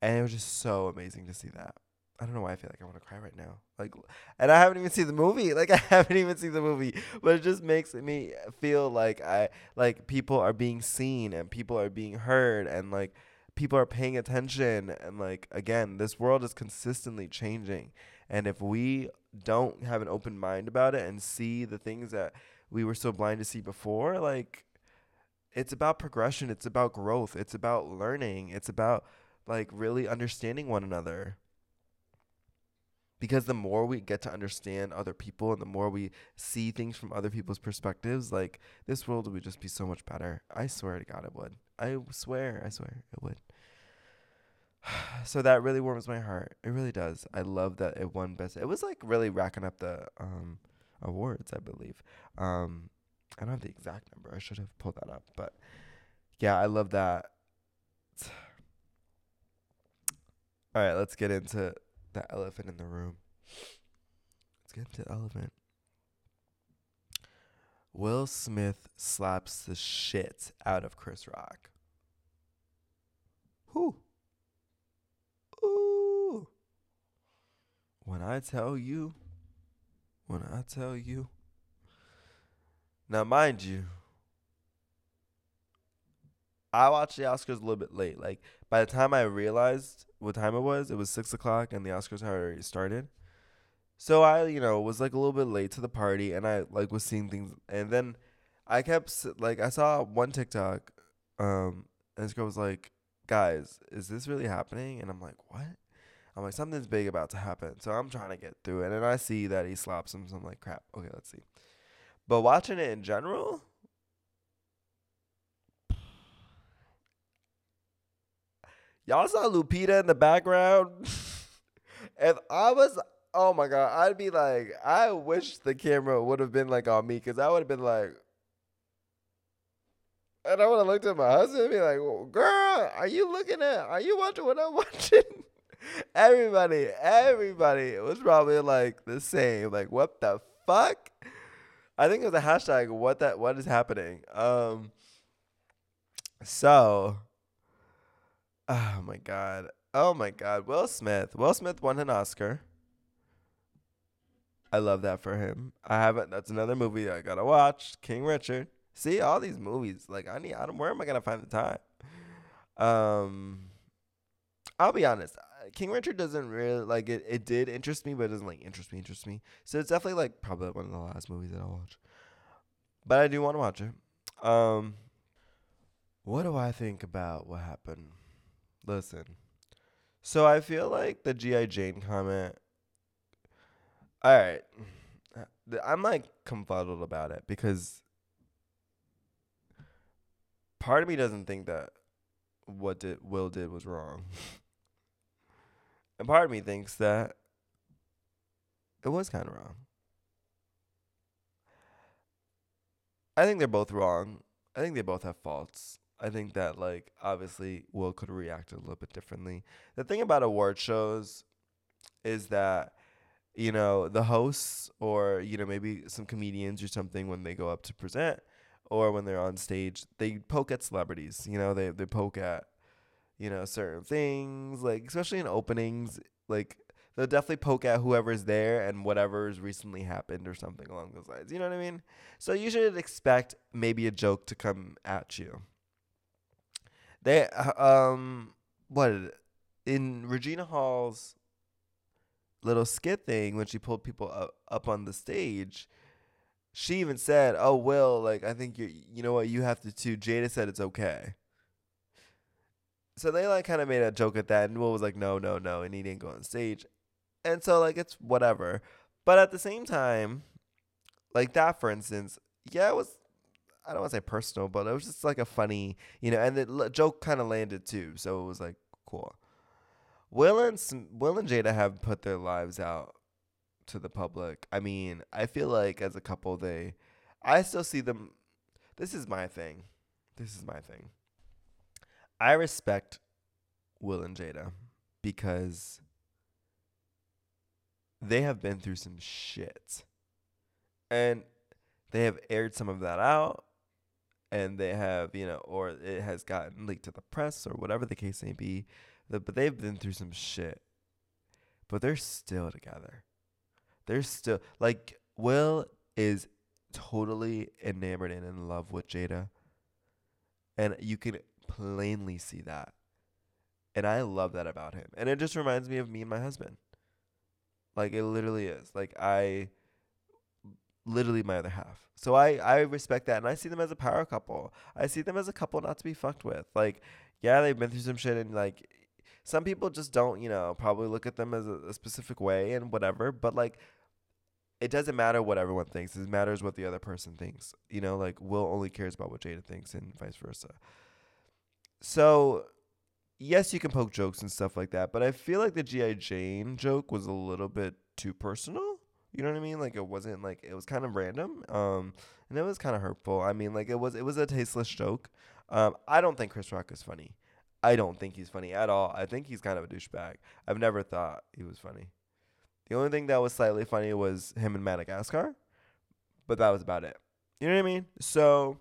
And 0.00 0.18
it 0.18 0.22
was 0.22 0.32
just 0.32 0.58
so 0.58 0.86
amazing 0.86 1.26
to 1.26 1.34
see 1.34 1.48
that. 1.48 1.74
I 2.20 2.24
don't 2.24 2.34
know 2.34 2.42
why 2.42 2.52
I 2.52 2.56
feel 2.56 2.70
like 2.70 2.80
I 2.80 2.84
want 2.84 2.94
to 2.94 3.00
cry 3.00 3.18
right 3.18 3.36
now. 3.36 3.56
Like, 3.80 3.94
and 4.38 4.52
I 4.52 4.60
haven't 4.60 4.78
even 4.78 4.90
seen 4.90 5.08
the 5.08 5.12
movie. 5.12 5.52
Like, 5.62 5.70
I 5.72 5.76
haven't 5.76 6.16
even 6.16 6.36
seen 6.36 6.52
the 6.52 6.60
movie, 6.60 6.94
but 7.20 7.34
it 7.34 7.42
just 7.42 7.62
makes 7.62 7.94
me 7.94 8.32
feel 8.60 8.88
like 8.88 9.20
I 9.20 9.48
like 9.74 10.06
people 10.06 10.38
are 10.38 10.52
being 10.52 10.82
seen 10.82 11.32
and 11.32 11.50
people 11.50 11.76
are 11.78 11.90
being 11.90 12.14
heard 12.14 12.68
and 12.68 12.92
like 12.92 13.14
people 13.54 13.78
are 13.78 13.86
paying 13.86 14.16
attention 14.16 14.90
and 14.90 15.18
like 15.18 15.46
again 15.50 15.98
this 15.98 16.18
world 16.18 16.44
is 16.44 16.54
consistently 16.54 17.28
changing. 17.28 17.92
And 18.28 18.46
if 18.46 18.60
we 18.60 19.10
don't 19.44 19.84
have 19.84 20.02
an 20.02 20.08
open 20.08 20.38
mind 20.38 20.68
about 20.68 20.94
it 20.94 21.06
and 21.06 21.22
see 21.22 21.64
the 21.64 21.78
things 21.78 22.10
that 22.12 22.32
we 22.70 22.84
were 22.84 22.94
so 22.94 23.12
blind 23.12 23.38
to 23.38 23.44
see 23.44 23.60
before 23.60 24.18
like 24.18 24.64
it's 25.54 25.72
about 25.72 25.98
progression 25.98 26.50
it's 26.50 26.66
about 26.66 26.92
growth 26.92 27.36
it's 27.36 27.54
about 27.54 27.86
learning 27.88 28.48
it's 28.48 28.68
about 28.68 29.04
like 29.46 29.68
really 29.72 30.08
understanding 30.08 30.68
one 30.68 30.84
another 30.84 31.36
because 33.22 33.44
the 33.44 33.54
more 33.54 33.86
we 33.86 34.00
get 34.00 34.20
to 34.20 34.32
understand 34.32 34.92
other 34.92 35.14
people 35.14 35.52
and 35.52 35.62
the 35.62 35.66
more 35.66 35.88
we 35.88 36.10
see 36.34 36.72
things 36.72 36.96
from 36.96 37.12
other 37.12 37.30
people's 37.30 37.60
perspectives 37.60 38.32
like 38.32 38.58
this 38.88 39.06
world 39.06 39.32
would 39.32 39.44
just 39.44 39.60
be 39.60 39.68
so 39.68 39.86
much 39.86 40.04
better 40.04 40.42
i 40.52 40.66
swear 40.66 40.98
to 40.98 41.04
god 41.04 41.24
it 41.24 41.34
would 41.34 41.54
I 41.82 41.96
swear, 42.12 42.62
I 42.64 42.68
swear 42.68 43.02
it 43.12 43.22
would. 43.22 43.40
so 45.24 45.42
that 45.42 45.62
really 45.62 45.80
warms 45.80 46.06
my 46.06 46.20
heart. 46.20 46.56
It 46.62 46.68
really 46.70 46.92
does. 46.92 47.26
I 47.34 47.40
love 47.42 47.78
that 47.78 47.96
it 47.96 48.14
won 48.14 48.36
best. 48.36 48.56
It 48.56 48.68
was 48.68 48.84
like 48.84 48.98
really 49.02 49.30
racking 49.30 49.64
up 49.64 49.78
the 49.78 50.06
um 50.20 50.58
awards, 51.02 51.52
I 51.52 51.58
believe. 51.58 52.02
Um 52.38 52.90
I 53.36 53.40
don't 53.44 53.50
have 53.50 53.60
the 53.60 53.68
exact 53.68 54.10
number. 54.14 54.32
I 54.34 54.38
should 54.38 54.58
have 54.58 54.78
pulled 54.78 54.94
that 54.96 55.10
up, 55.10 55.24
but 55.36 55.54
yeah, 56.38 56.56
I 56.56 56.66
love 56.66 56.90
that. 56.90 57.26
All 60.74 60.82
right, 60.82 60.94
let's 60.94 61.16
get 61.16 61.30
into 61.32 61.74
the 62.12 62.30
elephant 62.32 62.68
in 62.68 62.76
the 62.76 62.84
room. 62.84 63.16
Let's 64.62 64.72
get 64.74 64.86
into 64.86 65.02
the 65.02 65.12
elephant. 65.12 65.52
Will 67.92 68.26
Smith 68.26 68.88
slaps 68.96 69.62
the 69.62 69.74
shit 69.74 70.52
out 70.64 70.84
of 70.84 70.96
Chris 70.96 71.28
Rock. 71.28 71.70
Whew. 73.72 73.96
Ooh. 75.62 76.48
When 78.04 78.22
I 78.22 78.40
tell 78.40 78.76
you, 78.76 79.14
when 80.26 80.42
I 80.42 80.62
tell 80.66 80.96
you. 80.96 81.28
Now, 83.08 83.24
mind 83.24 83.62
you, 83.62 83.84
I 86.72 86.88
watched 86.88 87.18
the 87.18 87.24
Oscars 87.24 87.48
a 87.48 87.64
little 87.64 87.76
bit 87.76 87.94
late. 87.94 88.18
Like, 88.18 88.40
by 88.70 88.80
the 88.80 88.90
time 88.90 89.12
I 89.12 89.22
realized 89.22 90.06
what 90.22 90.34
time 90.34 90.54
it 90.54 90.60
was, 90.60 90.90
it 90.90 90.96
was 90.96 91.10
six 91.10 91.32
o'clock 91.34 91.72
and 91.72 91.84
the 91.84 91.90
Oscars 91.90 92.20
had 92.20 92.30
already 92.30 92.62
started. 92.62 93.08
So 93.96 94.22
I, 94.22 94.46
you 94.46 94.60
know, 94.60 94.80
was 94.80 95.00
like 95.00 95.12
a 95.12 95.16
little 95.16 95.32
bit 95.32 95.46
late 95.46 95.70
to 95.72 95.80
the 95.80 95.88
party, 95.88 96.32
and 96.32 96.44
I 96.46 96.64
like 96.70 96.90
was 96.90 97.04
seeing 97.04 97.28
things, 97.28 97.52
and 97.68 97.90
then 97.90 98.16
I 98.66 98.82
kept 98.82 99.14
like 99.38 99.60
I 99.60 99.68
saw 99.68 100.02
one 100.02 100.32
TikTok, 100.32 100.90
um, 101.38 101.86
and 102.16 102.26
this 102.26 102.34
girl 102.34 102.46
was 102.46 102.56
like, 102.56 102.90
"Guys, 103.28 103.78
is 103.92 104.08
this 104.08 104.26
really 104.26 104.48
happening?" 104.48 105.00
And 105.00 105.08
I'm 105.08 105.20
like, 105.20 105.36
"What?" 105.46 105.76
I'm 106.36 106.42
like, 106.42 106.52
"Something's 106.52 106.88
big 106.88 107.06
about 107.06 107.30
to 107.30 107.36
happen." 107.36 107.78
So 107.78 107.92
I'm 107.92 108.10
trying 108.10 108.30
to 108.30 108.36
get 108.36 108.56
through 108.64 108.82
it, 108.82 108.92
and 108.92 109.04
I 109.04 109.16
see 109.16 109.46
that 109.46 109.66
he 109.66 109.76
slaps 109.76 110.12
him. 110.12 110.26
So 110.26 110.36
I'm 110.36 110.44
like, 110.44 110.58
"Crap, 110.58 110.82
okay, 110.96 111.10
let's 111.12 111.30
see." 111.30 111.44
But 112.26 112.40
watching 112.40 112.80
it 112.80 112.90
in 112.90 113.04
general, 113.04 113.62
y'all 119.06 119.28
saw 119.28 119.48
Lupita 119.48 120.00
in 120.00 120.06
the 120.06 120.14
background. 120.14 120.90
if 122.20 122.36
I 122.50 122.72
was 122.72 122.98
Oh 123.34 123.54
my 123.54 123.66
god, 123.66 123.98
I'd 123.98 124.18
be 124.18 124.28
like, 124.28 124.74
I 124.84 125.10
wish 125.12 125.56
the 125.58 125.74
camera 125.74 126.22
would 126.22 126.40
have 126.40 126.52
been 126.52 126.68
like 126.68 126.86
on 126.86 127.06
me 127.06 127.14
because 127.16 127.38
I 127.38 127.48
would 127.48 127.60
have 127.60 127.68
been 127.68 127.80
like, 127.80 128.14
and 130.44 130.60
I 130.60 130.66
would 130.66 130.78
have 130.78 130.86
looked 130.86 131.06
at 131.06 131.16
my 131.16 131.30
husband 131.30 131.62
and 131.62 131.70
be 131.70 131.80
like, 131.80 131.96
"Girl, 132.30 132.90
are 132.94 133.06
you 133.06 133.32
looking 133.32 133.62
at? 133.62 133.86
Are 133.86 134.00
you 134.00 134.18
watching 134.18 134.44
what 134.44 134.58
I'm 134.60 134.74
watching?" 134.74 135.22
everybody, 136.14 136.88
everybody 137.00 137.98
was 137.98 138.18
probably 138.18 138.58
like 138.60 139.04
the 139.06 139.20
same. 139.20 139.70
Like, 139.70 139.90
what 139.90 140.20
the 140.20 140.40
fuck? 140.66 141.10
I 141.96 142.08
think 142.08 142.22
it 142.22 142.32
was 142.32 142.42
a 142.42 142.46
hashtag. 142.46 142.90
What 142.90 143.20
that? 143.20 143.38
What 143.38 143.56
is 143.56 143.64
happening? 143.64 144.24
Um. 144.34 144.92
So. 146.42 147.16
Oh 148.68 149.02
my 149.04 149.16
god. 149.16 149.68
Oh 149.94 150.14
my 150.14 150.30
god. 150.30 150.66
Will 150.66 150.86
Smith. 150.86 151.34
Will 151.36 151.54
Smith 151.54 151.82
won 151.82 151.98
an 151.98 152.10
Oscar. 152.10 152.62
I 154.72 154.78
love 154.78 155.02
that 155.02 155.22
for 155.22 155.36
him. 155.36 155.72
I 155.84 155.96
haven't. 155.96 156.30
That's 156.30 156.50
another 156.50 156.74
movie 156.74 157.10
I 157.10 157.20
gotta 157.20 157.44
watch. 157.44 158.00
King 158.00 158.24
Richard. 158.24 158.68
See 158.94 159.20
all 159.20 159.38
these 159.40 159.58
movies. 159.58 160.06
Like 160.08 160.28
I 160.28 160.38
need. 160.38 160.54
I 160.54 160.64
don't. 160.66 160.78
Where 160.78 160.90
am 160.90 161.00
I 161.00 161.04
gonna 161.04 161.20
find 161.20 161.42
the 161.42 161.46
time? 161.46 161.78
Um, 162.78 163.60
I'll 164.78 164.92
be 164.92 165.04
honest. 165.04 165.36
uh, 165.36 165.68
King 165.74 165.90
Richard 165.90 166.16
doesn't 166.16 166.48
really 166.48 166.80
like 166.84 167.08
it. 167.10 167.24
It 167.28 167.44
did 167.44 167.68
interest 167.68 168.06
me, 168.06 168.14
but 168.14 168.24
it 168.24 168.28
doesn't 168.28 168.46
like 168.46 168.62
interest 168.62 168.92
me. 168.92 168.98
Interest 168.98 169.26
me. 169.26 169.42
So 169.64 169.78
it's 169.78 169.90
definitely 169.90 170.22
like 170.22 170.40
probably 170.40 170.70
one 170.70 170.86
of 170.86 170.90
the 170.90 170.98
last 170.98 171.28
movies 171.28 171.50
that 171.50 171.60
I'll 171.60 171.78
watch. 171.80 171.98
But 173.06 173.18
I 173.18 173.28
do 173.28 173.42
want 173.42 173.56
to 173.56 173.58
watch 173.58 173.80
it. 173.82 173.92
Um, 174.46 174.94
what 176.24 176.44
do 176.44 176.56
I 176.56 176.72
think 176.72 177.02
about 177.02 177.46
what 177.46 177.60
happened? 177.60 178.08
Listen. 178.86 179.24
So 180.22 180.46
I 180.46 180.60
feel 180.60 180.88
like 180.88 181.24
the 181.24 181.34
GI 181.34 181.66
Jane 181.66 182.00
comment 182.00 182.56
all 184.24 184.38
right. 184.38 184.62
I'm 185.84 186.02
like 186.02 186.24
confuddled 186.44 187.02
about 187.02 187.32
it 187.32 187.42
because 187.46 188.02
part 190.78 191.02
of 191.02 191.08
me 191.08 191.16
doesn't 191.16 191.46
think 191.46 191.66
that 191.66 191.90
what 192.66 193.00
did 193.00 193.18
Will 193.22 193.48
did 193.48 193.70
was 193.70 193.84
wrong. 193.84 194.24
and 196.18 196.28
part 196.28 196.44
of 196.44 196.50
me 196.50 196.60
thinks 196.60 196.94
that 196.96 197.36
it 199.04 199.08
was 199.08 199.28
kind 199.28 199.48
of 199.48 199.54
wrong. 199.54 199.74
I 203.36 203.44
think 203.44 203.58
they're 203.58 203.66
both 203.66 203.90
wrong. 203.90 204.42
I 204.76 204.80
think 204.80 204.94
they 204.94 205.02
both 205.02 205.24
have 205.24 205.36
faults. 205.36 205.98
I 206.22 206.30
think 206.30 206.52
that 206.54 206.78
like 206.78 207.12
obviously 207.22 207.84
Will 207.92 208.12
could 208.12 208.30
react 208.30 208.72
a 208.72 208.78
little 208.78 208.96
bit 208.96 209.12
differently. 209.12 209.64
The 209.96 210.04
thing 210.04 210.22
about 210.22 210.42
award 210.42 210.78
shows 210.78 211.44
is 212.24 212.46
that 212.46 212.92
you 213.54 213.72
know, 213.72 214.08
the 214.08 214.24
hosts 214.24 214.90
or, 214.98 215.40
you 215.40 215.56
know, 215.58 215.66
maybe 215.66 216.04
some 216.06 216.24
comedians 216.24 216.82
or 216.82 216.88
something 216.88 217.28
when 217.28 217.42
they 217.42 217.54
go 217.54 217.68
up 217.68 217.82
to 217.82 217.94
present 217.94 218.40
or 218.90 219.12
when 219.12 219.24
they're 219.24 219.40
on 219.40 219.56
stage, 219.56 220.06
they 220.18 220.38
poke 220.38 220.70
at 220.70 220.82
celebrities. 220.82 221.46
You 221.48 221.58
know, 221.58 221.74
they 221.74 221.90
they 221.90 222.06
poke 222.06 222.38
at, 222.38 222.64
you 223.38 223.50
know, 223.50 223.64
certain 223.64 224.02
things, 224.02 224.82
like 224.82 225.04
especially 225.06 225.38
in 225.38 225.46
openings, 225.46 226.18
like 226.48 226.78
they'll 227.16 227.26
definitely 227.26 227.56
poke 227.56 227.84
at 227.84 228.00
whoever's 228.00 228.44
there 228.44 228.86
and 228.86 229.04
whatever's 229.04 229.60
recently 229.60 230.02
happened 230.02 230.48
or 230.48 230.54
something 230.54 230.88
along 230.90 231.12
those 231.14 231.28
lines. 231.28 231.52
You 231.52 231.58
know 231.58 231.68
what 231.68 231.76
I 231.76 231.80
mean? 231.80 232.02
So 232.38 232.52
you 232.54 232.70
should 232.70 232.96
expect 232.96 233.54
maybe 233.72 234.06
a 234.06 234.10
joke 234.10 234.46
to 234.46 234.54
come 234.54 234.96
at 235.04 235.38
you. 235.38 235.62
They 237.22 237.48
uh, 237.48 237.82
um 237.82 238.54
what 238.88 239.12
in 239.86 240.26
Regina 240.26 240.64
Hall's 240.64 241.34
little 242.62 242.84
skit 242.84 243.26
thing 243.26 243.56
when 243.56 243.66
she 243.66 243.78
pulled 243.78 244.04
people 244.04 244.30
up, 244.32 244.54
up 244.70 244.86
on 244.88 245.04
the 245.04 245.12
stage 245.12 245.88
she 246.72 247.00
even 247.00 247.18
said 247.18 247.56
oh 247.58 247.74
will 247.76 248.20
like 248.20 248.44
i 248.44 248.54
think 248.54 248.78
you 248.78 248.88
you 249.12 249.22
know 249.22 249.32
what 249.32 249.48
you 249.48 249.62
have 249.62 249.80
to 249.80 249.92
too. 249.92 250.16
Jada 250.16 250.50
said 250.50 250.68
it's 250.68 250.80
okay. 250.80 251.34
So 253.16 253.30
they 253.30 253.46
like 253.46 253.66
kind 253.66 253.82
of 253.82 253.88
made 253.88 254.02
a 254.02 254.10
joke 254.10 254.36
at 254.36 254.48
that 254.48 254.70
and 254.70 254.78
will 254.78 254.92
was 254.92 255.02
like 255.02 255.16
no 255.16 255.38
no 255.38 255.58
no 255.58 255.82
and 255.82 255.94
he 255.94 256.02
didn't 256.02 256.20
go 256.20 256.28
on 256.28 256.42
stage. 256.42 256.86
And 257.44 257.62
so 257.62 257.78
like 257.78 257.98
it's 257.98 258.14
whatever. 258.14 258.80
But 259.24 259.38
at 259.38 259.50
the 259.50 259.58
same 259.58 259.84
time 259.84 260.42
like 261.34 261.52
that 261.52 261.78
for 261.80 261.90
instance 261.90 262.38
yeah 262.70 262.88
it 262.88 262.96
was 262.96 263.18
i 263.86 263.92
don't 263.92 264.00
want 264.00 264.10
to 264.10 264.16
say 264.16 264.20
personal 264.20 264.68
but 264.68 264.86
it 264.86 264.92
was 264.92 265.04
just 265.04 265.24
like 265.24 265.38
a 265.38 265.44
funny 265.44 265.96
you 266.20 266.30
know 266.30 266.38
and 266.38 266.56
the 266.56 266.90
joke 266.90 267.20
kind 267.20 267.40
of 267.40 267.46
landed 267.46 267.86
too 267.86 268.12
so 268.16 268.42
it 268.42 268.46
was 268.46 268.60
like 268.60 268.76
cool 269.06 269.34
Will 270.32 270.60
and 270.60 270.80
Will 271.12 271.38
and 271.38 271.46
Jada 271.46 271.74
have 271.74 272.00
put 272.00 272.22
their 272.22 272.38
lives 272.38 272.80
out 272.80 273.16
to 273.86 273.98
the 273.98 274.08
public. 274.08 274.66
I 274.72 274.80
mean, 274.80 275.22
I 275.30 275.44
feel 275.44 275.68
like 275.68 276.00
as 276.00 276.16
a 276.16 276.22
couple, 276.22 276.56
they, 276.56 276.94
I 277.42 277.60
still 277.60 277.84
see 277.84 278.00
them. 278.00 278.30
This 278.96 279.12
is 279.12 279.28
my 279.28 279.46
thing. 279.46 279.84
This 280.36 280.56
is 280.56 280.64
my 280.64 280.80
thing. 280.80 281.10
I 282.40 282.52
respect 282.52 283.18
Will 284.00 284.22
and 284.22 284.34
Jada 284.34 284.72
because 285.22 286.00
they 288.22 288.40
have 288.40 288.62
been 288.62 288.78
through 288.78 288.96
some 288.96 289.18
shit, 289.18 290.02
and 291.10 291.42
they 292.10 292.24
have 292.24 292.38
aired 292.48 292.74
some 292.74 292.88
of 292.88 293.00
that 293.00 293.18
out, 293.18 293.64
and 294.52 294.78
they 294.78 294.94
have 294.94 295.34
you 295.34 295.46
know, 295.46 295.56
or 295.64 295.88
it 295.90 296.22
has 296.22 296.44
gotten 296.44 296.86
leaked 296.86 297.06
to 297.06 297.10
the 297.10 297.22
press 297.22 297.66
or 297.66 297.72
whatever 297.72 298.06
the 298.06 298.14
case 298.14 298.44
may 298.44 298.52
be 298.52 298.86
but 299.40 299.54
they've 299.54 299.76
been 299.76 299.96
through 299.96 300.12
some 300.12 300.32
shit. 300.32 300.80
But 301.88 302.02
they're 302.02 302.16
still 302.16 302.70
together. 302.70 303.24
They're 304.06 304.22
still 304.22 304.60
like 304.80 305.20
Will 305.36 305.86
is 306.16 306.48
totally 306.92 307.70
enamored 307.82 308.32
and 308.32 308.44
in 308.44 308.68
love 308.68 308.90
with 308.90 309.08
Jada. 309.08 309.48
And 310.76 310.96
you 311.00 311.16
can 311.16 311.38
plainly 311.68 312.38
see 312.38 312.62
that. 312.62 312.92
And 313.94 314.06
I 314.06 314.22
love 314.22 314.52
that 314.52 314.66
about 314.66 314.94
him. 314.94 315.06
And 315.16 315.28
it 315.28 315.38
just 315.38 315.54
reminds 315.54 315.88
me 315.88 315.98
of 315.98 316.08
me 316.08 316.22
and 316.22 316.30
my 316.30 316.40
husband. 316.40 316.78
Like 317.94 318.14
it 318.14 318.24
literally 318.24 318.68
is. 318.68 318.90
Like 318.94 319.14
I 319.20 319.68
literally 321.04 321.42
my 321.42 321.58
other 321.58 321.70
half. 321.70 322.06
So 322.16 322.34
I 322.34 322.56
I 322.56 322.80
respect 322.80 323.26
that 323.26 323.38
and 323.38 323.48
I 323.48 323.54
see 323.54 323.68
them 323.68 323.80
as 323.80 323.90
a 323.90 323.96
power 323.96 324.24
couple. 324.24 324.72
I 324.96 325.06
see 325.06 325.22
them 325.22 325.36
as 325.36 325.48
a 325.48 325.52
couple 325.52 325.80
not 325.80 325.98
to 325.98 326.04
be 326.04 326.14
fucked 326.14 326.44
with. 326.44 326.66
Like 326.74 327.02
yeah, 327.40 327.60
they've 327.60 327.78
been 327.78 327.90
through 327.90 328.00
some 328.00 328.16
shit 328.16 328.36
and 328.36 328.54
like 328.54 328.88
some 329.44 329.64
people 329.64 329.90
just 329.90 330.12
don't, 330.12 330.40
you 330.40 330.48
know, 330.48 330.74
probably 330.78 331.08
look 331.08 331.26
at 331.26 331.36
them 331.36 331.52
as 331.52 331.66
a, 331.66 331.78
a 331.88 331.92
specific 331.92 332.40
way 332.40 332.74
and 332.74 332.92
whatever, 332.92 333.32
but 333.32 333.54
like 333.54 333.78
it 334.82 334.90
doesn't 334.90 335.14
matter 335.14 335.40
what 335.40 335.58
everyone 335.58 335.84
thinks. 335.84 336.16
It 336.16 336.28
matters 336.28 336.60
what 336.60 336.74
the 336.74 336.84
other 336.84 336.98
person 336.98 337.34
thinks. 337.36 337.72
You 337.88 338.00
know, 338.00 338.16
like 338.16 338.40
Will 338.40 338.66
only 338.66 338.90
cares 338.90 339.14
about 339.14 339.30
what 339.30 339.40
Jada 339.40 339.64
thinks 339.64 339.94
and 339.94 340.12
vice 340.18 340.34
versa. 340.36 340.70
So, 342.00 342.64
yes, 343.38 343.72
you 343.72 343.78
can 343.78 343.92
poke 343.92 344.12
jokes 344.12 344.42
and 344.42 344.50
stuff 344.50 344.76
like 344.76 344.90
that, 344.90 345.12
but 345.12 345.22
I 345.22 345.30
feel 345.30 345.60
like 345.60 345.74
the 345.74 345.84
GI 345.84 346.16
Jane 346.16 346.76
joke 346.76 347.12
was 347.12 347.26
a 347.26 347.32
little 347.32 347.68
bit 347.68 347.94
too 348.16 348.34
personal. 348.34 348.91
You 349.32 349.42
know 349.42 349.50
what 349.50 349.56
I 349.56 349.60
mean? 349.60 349.80
Like 349.80 349.94
it 349.96 350.06
wasn't 350.06 350.42
like 350.42 350.60
it 350.62 350.74
was 350.74 350.84
kind 350.84 351.04
of 351.04 351.16
random. 351.16 351.64
Um 351.68 352.14
and 352.48 352.58
it 352.58 352.62
was 352.62 352.78
kind 352.78 352.94
of 352.94 353.02
hurtful. 353.02 353.40
I 353.40 353.52
mean, 353.52 353.72
like 353.74 353.88
it 353.88 353.98
was 353.98 354.14
it 354.14 354.24
was 354.24 354.36
a 354.36 354.46
tasteless 354.46 354.88
joke. 354.88 355.30
Um 355.68 355.96
I 356.06 356.20
don't 356.20 356.36
think 356.36 356.52
Chris 356.52 356.72
Rock 356.72 356.92
is 356.92 357.02
funny. 357.02 357.32
I 357.82 357.96
don't 357.96 358.18
think 358.20 358.36
he's 358.36 358.48
funny 358.48 358.72
at 358.72 358.88
all. 358.88 359.12
I 359.14 359.26
think 359.26 359.46
he's 359.46 359.60
kind 359.60 359.78
of 359.78 359.84
a 359.84 359.88
douchebag. 359.88 360.34
I've 360.68 360.78
never 360.78 361.02
thought 361.02 361.42
he 361.52 361.64
was 361.64 361.78
funny. 361.78 362.08
The 362.88 362.94
only 362.94 363.10
thing 363.10 363.26
that 363.26 363.38
was 363.38 363.52
slightly 363.52 363.84
funny 363.84 364.12
was 364.12 364.54
him 364.56 364.74
in 364.74 364.84
Madagascar, 364.84 365.54
but 366.46 366.58
that 366.58 366.70
was 366.70 366.82
about 366.82 367.04
it. 367.04 367.16
You 367.58 367.68
know 367.68 367.74
what 367.74 367.80
I 367.80 367.82
mean? 367.82 368.06
So 368.20 368.78